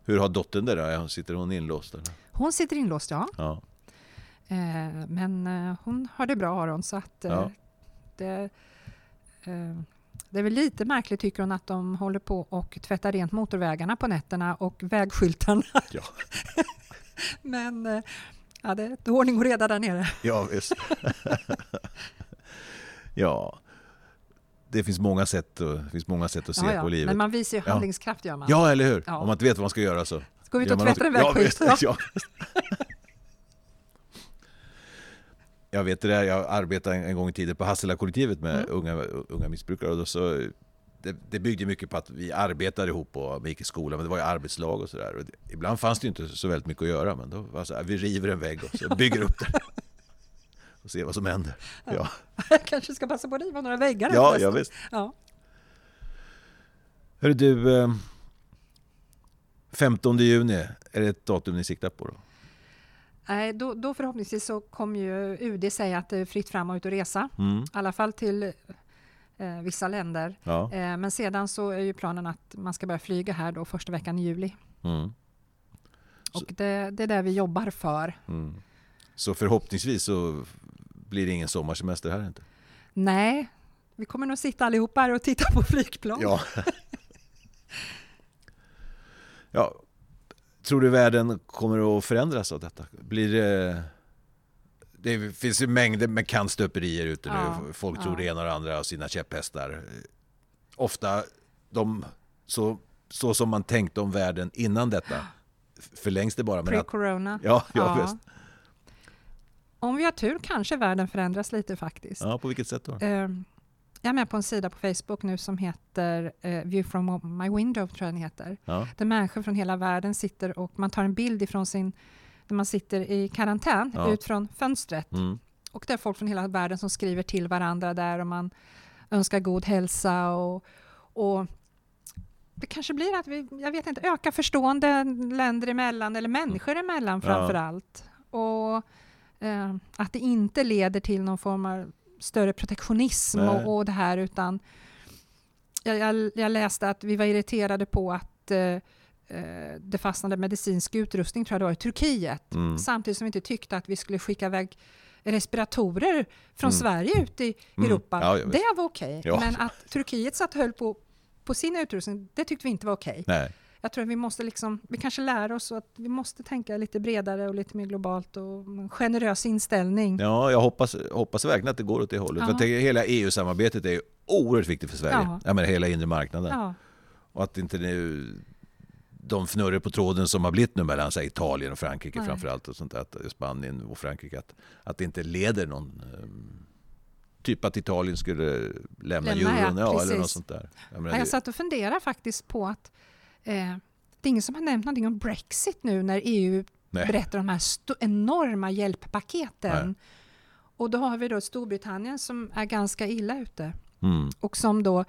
Hur 0.05 0.19
har 0.19 0.29
dottern 0.29 0.65
det 0.65 0.97
då? 0.97 1.07
Sitter 1.07 1.33
hon 1.33 1.51
inlåst? 1.51 1.93
Eller? 1.93 2.05
Hon 2.31 2.53
sitter 2.53 2.75
inlåst, 2.75 3.11
ja. 3.11 3.27
Ja. 3.37 3.61
Eh, 4.47 5.05
men 5.07 5.47
eh, 5.47 5.75
hon 5.83 6.07
har 6.15 6.25
det 6.25 6.35
bra 6.35 6.53
har 6.55 6.67
hon. 6.67 6.83
Så 6.83 6.95
att, 6.97 7.25
eh, 7.25 7.31
Ja. 7.31 7.51
det, 8.17 8.49
eh, 9.43 9.75
det 10.33 10.39
är 10.39 10.43
väl 10.43 10.53
lite 10.53 10.85
märkligt 10.85 11.19
tycker 11.19 11.43
hon 11.43 11.51
att 11.51 11.67
de 11.67 11.95
håller 11.95 12.19
på 12.19 12.39
och 12.49 12.77
tvättar 12.81 13.11
rent 13.11 13.31
motorvägarna 13.31 13.95
på 13.95 14.07
nätterna 14.07 14.55
och 14.55 14.83
vägskyltarna. 14.83 15.63
Ja. 15.91 16.01
men 17.41 17.85
eh, 17.85 18.01
ja, 18.61 18.75
det 18.75 18.83
är 18.83 19.09
ordning 19.09 19.37
och 19.37 19.43
reda 19.43 19.67
där 19.67 19.79
nere. 19.79 20.07
Ja, 20.21 20.47
visst. 20.51 20.73
ja. 23.13 23.59
Det 24.69 24.83
finns 24.83 24.99
många 24.99 25.25
sätt, 25.25 25.61
finns 25.91 26.07
många 26.07 26.27
sätt 26.27 26.49
att 26.49 26.55
se 26.55 26.65
Ja, 26.65 26.73
ja. 26.73 26.81
på 26.81 26.89
livet. 26.89 27.07
Men 27.07 27.17
man 27.17 27.31
visar 27.31 27.57
ju 27.57 27.63
Ja. 27.65 27.71
handlingskraft 27.71 28.25
gör 28.25 28.35
man. 28.37 28.47
Ja, 28.49 28.71
eller 28.71 28.85
hur? 28.85 29.03
Ja. 29.07 29.17
Om 29.17 29.27
man 29.27 29.33
inte 29.35 29.45
vet 29.45 29.57
vad 29.57 29.63
man 29.63 29.69
ska 29.69 29.81
göra 29.81 30.05
så 30.05 30.21
Ska 30.43 30.57
vi 30.57 30.65
ut 30.65 30.71
och 30.71 30.79
tvätta 30.79 31.07
en 31.07 31.13
vägskylt? 31.13 31.57
Ja, 31.59 31.65
visst. 31.71 31.81
ja. 31.81 31.97
Jag 35.73 35.83
vet 35.83 36.01
det 36.01 36.07
där, 36.07 36.23
jag 36.23 36.45
arbetade 36.49 36.95
en 36.95 37.15
gång 37.15 37.29
i 37.29 37.33
tiden 37.33 37.55
på 37.55 37.63
Hassela-kollektivet 37.63 38.39
med 38.39 38.55
Mm. 38.55 38.65
unga, 38.69 38.93
unga 39.29 39.49
missbrukare. 39.49 39.91
Och 39.91 39.97
då 39.97 40.05
så, 40.05 40.43
det, 41.01 41.15
det 41.29 41.39
byggde 41.39 41.65
mycket 41.65 41.89
på 41.89 41.97
att 41.97 42.09
vi 42.09 42.31
arbetade 42.31 42.87
ihop 42.87 43.17
och 43.17 43.45
vi 43.45 43.49
gick 43.49 43.61
i 43.61 43.63
skolan, 43.63 43.97
men 43.97 44.05
det 44.05 44.09
var 44.09 44.17
ju 44.17 44.23
arbetslag 44.23 44.81
och 44.81 44.89
sådär. 44.89 45.25
Ibland 45.49 45.79
fanns 45.79 45.99
det 45.99 46.07
inte 46.07 46.27
så 46.27 46.47
väldigt 46.47 46.67
mycket 46.67 46.81
att 46.81 46.87
göra, 46.89 47.15
men 47.15 47.29
då 47.29 47.41
var 47.41 47.59
det 47.59 47.65
så 47.65 47.73
här, 47.75 47.83
vi 47.83 47.97
river 47.97 48.29
en 48.29 48.39
vägg 48.39 48.63
och 48.63 48.79
så 48.79 48.95
bygger 48.95 49.21
upp 49.21 49.39
den. 49.39 49.51
Och 50.83 50.91
ser 50.91 51.03
vad 51.03 51.13
som 51.15 51.25
händer. 51.25 51.55
Ja, 51.85 52.07
Jag 52.49 52.65
kanske 52.65 52.95
ska 52.95 53.07
passa 53.07 53.27
på 53.27 53.35
att 53.35 53.41
riva 53.41 53.61
några 53.61 53.77
väggar 53.77 54.11
ja, 54.13 54.37
ja 54.39 54.51
visst. 54.51 54.71
Ja. 54.91 55.13
Hörru 57.19 57.33
du, 57.33 57.77
eh, 57.79 57.93
15 59.71 60.17
juni, 60.17 60.67
är 60.91 61.01
det 61.01 61.07
ett 61.07 61.25
datum 61.25 61.55
ni 61.57 61.63
siktar 61.63 61.89
på 61.89 62.07
då? 62.07 62.13
Nej, 63.27 63.53
då, 63.53 63.73
då 63.73 63.93
förhoppningsvis 63.93 64.45
så 64.45 64.59
kommer 64.59 64.99
ju 64.99 65.37
UD 65.39 65.73
säga 65.73 65.97
att 65.97 66.09
det 66.09 66.17
är 66.17 66.25
fritt 66.25 66.49
fram 66.49 66.69
och 66.69 66.75
ut 66.75 66.85
och 66.85 66.91
resa. 66.91 67.29
Mm. 67.37 67.63
I 67.63 67.65
alla 67.73 67.91
fall 67.91 68.13
till 68.13 68.43
eh, 69.37 69.61
vissa 69.61 69.87
länder. 69.87 70.39
Ja. 70.43 70.71
Eh, 70.73 70.97
men 70.97 71.11
sedan 71.11 71.47
så 71.47 71.69
är 71.69 71.79
ju 71.79 71.93
planen 71.93 72.27
att 72.27 72.55
man 72.55 72.73
ska 72.73 72.87
börja 72.87 72.99
flyga 72.99 73.33
här 73.33 73.51
då 73.51 73.65
första 73.65 73.91
veckan 73.91 74.19
i 74.19 74.23
juli. 74.23 74.55
Mm. 74.83 75.13
Och 76.33 76.53
det, 76.53 76.89
det 76.91 77.03
är 77.03 77.07
det 77.07 77.21
vi 77.21 77.31
jobbar 77.31 77.69
för. 77.69 78.17
Mm. 78.27 78.55
Så 79.15 79.33
förhoppningsvis 79.33 80.03
så 80.03 80.45
blir 80.89 81.25
det 81.25 81.31
ingen 81.31 81.47
sommarsemester 81.47 82.09
här 82.09 82.27
inte? 82.27 82.41
Nej, 82.93 83.47
vi 83.95 84.05
kommer 84.05 84.25
nog 84.25 84.37
sitta 84.37 84.65
allihopa 84.65 85.01
här 85.01 85.13
och 85.13 85.21
titta 85.21 85.51
på 85.53 85.63
flygplan. 85.69 86.19
Ja. 86.21 86.41
ja. 89.51 89.73
Tror 90.63 90.81
du 90.81 90.89
världen 90.89 91.39
kommer 91.45 91.97
att 91.97 92.05
förändras 92.05 92.51
av 92.51 92.59
detta? 92.59 92.85
Blir 92.91 93.31
det... 93.33 93.83
Det 94.97 95.37
finns 95.37 95.61
ju 95.61 95.67
mängder 95.67 96.07
med 96.07 96.27
kannstöperier 96.27 97.05
ute 97.05 97.29
nu. 97.29 97.35
Ja, 97.35 97.61
Folk 97.73 97.99
ja. 97.99 98.03
tror 98.03 98.17
det 98.17 98.23
ena 98.23 98.39
och 98.39 98.45
det 98.45 98.53
andra 98.53 98.79
av 98.79 98.83
sina 98.83 99.07
käpphästar. 99.07 99.81
Ofta 100.75 101.23
de, 101.69 102.05
så, 102.45 102.79
så 103.09 103.33
som 103.33 103.49
man 103.49 103.63
tänkte 103.63 104.01
om 104.01 104.11
världen 104.11 104.51
innan 104.53 104.89
detta 104.89 105.27
förlängs 105.93 106.35
det 106.35 106.43
bara. 106.43 106.61
Men 106.63 106.79
att, 106.79 106.87
Pre-corona. 106.87 107.39
ja, 107.43 107.63
ja, 107.73 108.01
visst. 108.01 108.27
Om 109.79 109.95
vi 109.95 110.03
har 110.03 110.11
tur 110.11 110.39
kanske 110.43 110.77
världen 110.77 111.07
förändras 111.07 111.51
lite 111.51 111.75
faktiskt. 111.75 112.21
Ja, 112.21 112.37
på 112.37 112.47
vilket 112.47 112.67
sätt 112.67 112.83
då? 112.83 113.05
Eh, 113.05 113.29
jag 114.03 114.09
är 114.09 114.13
med 114.13 114.29
på 114.29 114.37
en 114.37 114.43
sida 114.43 114.69
på 114.69 114.77
Facebook 114.77 115.23
nu 115.23 115.37
som 115.37 115.57
heter 115.57 116.31
eh, 116.41 116.63
View 116.63 116.83
from 116.83 117.37
my 117.37 117.49
window, 117.49 117.87
tror 117.87 118.05
jag 118.07 118.13
den 118.13 118.21
heter. 118.21 118.57
Ja. 118.65 118.87
Där 118.97 119.05
människor 119.05 119.41
från 119.41 119.55
hela 119.55 119.75
världen 119.77 120.13
sitter 120.15 120.59
och 120.59 120.79
man 120.79 120.89
tar 120.89 121.03
en 121.03 121.13
bild 121.13 121.41
ifrån 121.41 121.65
sin, 121.65 121.91
när 122.47 122.55
man 122.55 122.65
sitter 122.65 123.11
i 123.11 123.27
karantän, 123.29 123.91
Ja. 123.95 124.13
ut 124.13 124.23
från 124.23 124.47
fönstret. 124.47 125.11
Mm. 125.13 125.39
Och 125.71 125.83
det 125.87 125.93
är 125.93 125.97
folk 125.97 126.17
från 126.17 126.27
hela 126.27 126.47
världen 126.47 126.77
som 126.77 126.89
skriver 126.89 127.23
till 127.23 127.47
varandra 127.47 127.93
där 127.93 128.19
och 128.19 128.27
man 128.27 128.51
önskar 129.11 129.39
god 129.39 129.65
hälsa 129.65 130.29
och, 130.29 130.65
och 131.13 131.45
det 132.55 132.67
kanske 132.67 132.93
blir 132.93 133.19
att 133.19 133.27
vi, 133.27 133.47
jag 133.51 133.71
vet 133.71 133.87
inte, 133.87 134.01
öka 134.01 134.31
förstående 134.31 135.03
länder 135.35 135.67
emellan 135.67 136.15
eller 136.15 136.29
människor 136.29 136.75
emellan 136.75 137.21
Ja. 137.23 137.27
framför 137.29 137.53
allt. 137.53 138.03
Och 138.29 138.75
eh, 139.47 139.75
att 139.97 140.13
det 140.13 140.19
inte 140.19 140.63
leder 140.63 140.99
till 140.99 141.21
någon 141.21 141.37
form 141.37 141.65
av 141.65 141.91
större 142.23 142.53
protektionism 142.53 143.39
och, 143.39 143.75
och, 143.75 143.85
det 143.85 143.91
här 143.91 144.17
utan 144.17 144.59
jag, 145.83 145.97
jag, 145.97 146.31
jag, 146.35 146.51
läste 146.51 146.89
att 146.89 147.03
vi 147.03 147.15
var 147.15 147.25
irriterade 147.25 147.85
på 147.85 148.11
att 148.11 148.51
eh, 148.51 148.59
eh 148.59 148.81
det 149.79 149.97
fastnade 149.97 150.37
medicinsk 150.37 150.95
utrustning 150.95 151.45
tror 151.45 151.55
jag 151.55 151.61
det 151.61 151.65
var, 151.65 151.71
i 151.71 151.75
Turkiet 151.75 152.53
mm. 152.53 152.77
samtidigt 152.77 153.17
som 153.17 153.25
vi 153.25 153.27
inte 153.27 153.41
tyckte 153.41 153.77
att 153.77 153.89
vi 153.89 153.95
skulle 153.95 154.19
skicka 154.19 154.45
iväg 154.45 154.77
respiratorer 155.23 156.25
från 156.55 156.69
mm. 156.69 156.79
Sverige 156.79 157.21
ut 157.21 157.41
i 157.41 157.53
mm. 157.75 157.89
Europa. 157.89 158.19
Ja, 158.21 158.45
det 158.45 158.63
var 158.77 158.83
okej. 158.83 159.19
Okay. 159.19 159.31
Ja. 159.31 159.39
Men 159.39 159.55
att 159.55 159.89
Turkiet 159.89 160.35
satt 160.35 160.55
och 160.55 160.61
höll 160.61 160.73
på, 160.73 160.97
på 161.43 161.53
sin 161.53 161.75
utrustning, 161.75 162.29
det 162.33 162.45
tyckte 162.45 162.67
vi 162.67 162.69
inte 162.71 162.85
var 162.85 162.93
okej. 162.93 163.19
Okay. 163.19 163.49
Jag 163.83 163.91
tror 163.91 164.03
att 164.03 164.09
vi 164.09 164.15
måste 164.15 164.43
liksom, 164.43 164.79
vi 164.89 164.97
kanske 164.97 165.21
lär 165.21 165.51
oss 165.51 165.71
att 165.71 165.87
vi 165.95 166.09
måste 166.09 166.43
tänka 166.43 166.77
lite 166.77 166.99
bredare 166.99 167.47
och 167.47 167.55
lite 167.55 167.77
mer 167.77 167.85
globalt 167.85 168.37
och 168.37 168.65
en 168.65 168.89
generös 168.89 169.45
inställning. 169.45 170.19
Ja, 170.19 170.51
jag 170.51 170.61
hoppas, 170.61 170.95
hoppas 171.11 171.45
verkligen 171.45 171.67
att 171.67 171.77
det 171.77 171.83
går 171.83 172.01
åt 172.01 172.09
det 172.09 172.17
hållet. 172.17 172.43
Ja. 172.47 172.57
För 172.57 172.65
hela 172.65 173.05
EU-samarbetet 173.05 173.85
är 173.85 174.01
oerhört 174.25 174.67
viktigt 174.67 174.89
för 174.89 174.97
Sverige. 174.97 175.15
Ja. 175.15 175.39
Jag 175.45 175.55
menar 175.55 175.69
hela 175.69 175.87
inre 175.87 176.05
marknaden. 176.05 176.51
Ja. 176.51 176.73
Och 177.31 177.43
att 177.43 177.57
inte 177.57 177.77
nu 177.77 178.25
de 179.09 179.47
fnurror 179.47 179.79
på 179.79 179.89
tråden 179.89 180.27
som 180.27 180.43
har 180.43 180.51
blivit 180.51 180.75
nu 180.75 180.83
mellan 180.83 181.11
sig, 181.11 181.27
Italien 181.27 181.71
och 181.71 181.79
Frankrike 181.79 182.19
Nej. 182.19 182.27
framförallt 182.27 182.67
och 182.67 182.75
sånt 182.75 182.91
där, 182.91 183.05
Spanien 183.29 183.81
och 183.81 183.97
Frankrike, 183.97 184.39
att, 184.39 184.55
att 184.83 184.97
det 184.97 185.03
inte 185.03 185.23
leder 185.23 185.67
någon 185.67 186.03
um, 186.23 186.65
Typ 187.41 187.65
att 187.65 187.77
Italien 187.77 188.17
skulle 188.17 188.59
lämna, 189.01 189.33
lämna 189.33 189.59
euron, 189.59 189.77
ja, 189.77 190.01
eller 190.01 190.17
något 190.17 190.29
sånt 190.29 190.47
där. 190.47 190.69
Jag, 190.91 191.01
menar, 191.01 191.15
ja, 191.15 191.19
jag 191.19 191.27
satt 191.27 191.47
och 191.47 191.55
funderade 191.55 191.99
faktiskt 191.99 192.47
på 192.47 192.67
att 192.67 192.91
eh, 193.43 193.75
det 194.21 194.27
är 194.27 194.29
ingen 194.29 194.41
som 194.41 194.55
har 194.55 194.61
nämnt 194.61 194.85
någonting 194.85 195.07
om 195.07 195.17
Brexit 195.17 195.83
nu 195.83 196.03
när 196.03 196.21
EU 196.23 196.63
Nej. 196.89 197.07
berättar 197.07 197.39
om 197.39 197.47
de 197.47 197.51
här 197.53 197.95
enorma 197.99 198.71
hjälppaketen. 198.71 199.85
Nej. 199.85 199.95
Och 200.77 200.89
då 200.89 200.97
har 200.97 201.17
vi 201.17 201.27
då 201.27 201.41
Storbritannien 201.41 202.19
som 202.19 202.51
är 202.53 202.65
ganska 202.65 203.07
illa 203.07 203.39
ute 203.39 203.73
mm. 204.01 204.29
och 204.39 204.57
som 204.57 204.83
då 204.83 205.05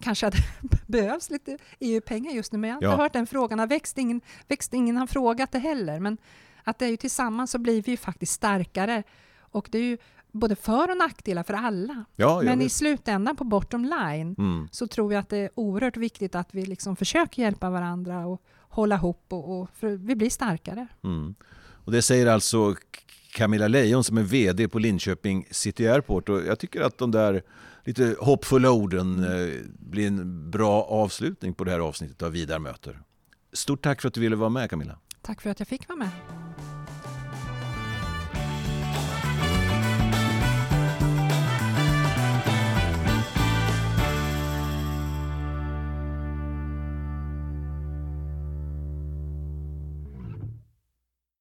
kanske 0.00 0.26
hade 0.26 0.38
behövs 0.86 1.30
lite 1.30 1.58
EU-pengar 1.78 2.32
just 2.32 2.52
nu, 2.52 2.58
men 2.58 2.70
jag 2.70 2.74
har 2.74 2.78
inte 2.78 2.86
ja. 2.86 3.02
hört 3.02 3.12
den 3.12 3.26
frågan 3.26 3.58
har 3.58 3.66
växt. 3.66 3.98
Ingen, 3.98 4.20
växt, 4.48 4.74
ingen 4.74 4.96
har 4.96 5.06
frågat 5.06 5.52
det 5.52 5.58
heller. 5.58 6.00
Men 6.00 6.18
att 6.64 6.78
det 6.78 6.84
är 6.84 6.90
ju 6.90 6.96
tillsammans 6.96 7.50
så 7.50 7.58
blir 7.58 7.82
vi 7.82 7.90
ju 7.90 7.96
faktiskt 7.96 8.32
starkare. 8.32 9.02
Och 9.38 9.68
det 9.70 9.78
är 9.78 9.82
ju 9.82 9.98
både 10.34 10.56
för 10.56 10.90
och 10.90 10.96
nackdelar 10.96 11.42
för 11.42 11.54
alla. 11.54 12.04
Ja, 12.16 12.42
men 12.42 12.58
vet. 12.58 12.66
i 12.66 12.68
slutändan, 12.68 13.36
på 13.36 13.44
bottom 13.44 13.84
line, 13.84 14.34
mm. 14.38 14.68
så 14.72 14.86
tror 14.86 15.12
jag 15.12 15.20
att 15.20 15.28
det 15.28 15.38
är 15.38 15.50
oerhört 15.54 15.96
viktigt 15.96 16.34
att 16.34 16.54
vi 16.54 16.66
liksom 16.66 16.96
försöker 16.96 17.42
hjälpa 17.42 17.70
varandra 17.70 18.26
och 18.26 18.42
hålla 18.68 18.94
ihop, 18.94 19.26
och, 19.28 19.60
och 19.60 19.68
vi 19.80 20.16
blir 20.16 20.30
starkare. 20.30 20.86
Mm. 21.04 21.34
Och 21.84 21.92
det 21.92 22.02
säger 22.02 22.26
alltså 22.26 22.74
Camilla 23.32 23.68
Leijon 23.68 24.04
som 24.04 24.18
är 24.18 24.22
VD 24.22 24.68
på 24.68 24.78
Linköping 24.78 25.46
City 25.50 25.88
Airport. 25.88 26.28
Och 26.28 26.42
jag 26.46 26.58
tycker 26.58 26.80
att 26.80 26.98
de 26.98 27.10
där 27.10 27.42
lite 27.84 28.16
hoppfulla 28.20 28.70
orden 28.70 29.24
eh, 29.24 29.60
blir 29.78 30.06
en 30.06 30.50
bra 30.50 30.82
avslutning 30.82 31.54
på 31.54 31.64
det 31.64 31.70
här 31.70 31.80
avsnittet 31.80 32.22
av 32.22 32.32
Vidar 32.32 32.58
möter. 32.58 33.00
Stort 33.52 33.82
tack 33.82 34.00
för 34.00 34.08
att 34.08 34.14
du 34.14 34.20
ville 34.20 34.36
vara 34.36 34.50
med 34.50 34.70
Camilla. 34.70 34.98
Tack 35.22 35.40
för 35.42 35.50
att 35.50 35.58
jag 35.58 35.68
fick 35.68 35.88
vara 35.88 35.98
med. 35.98 36.10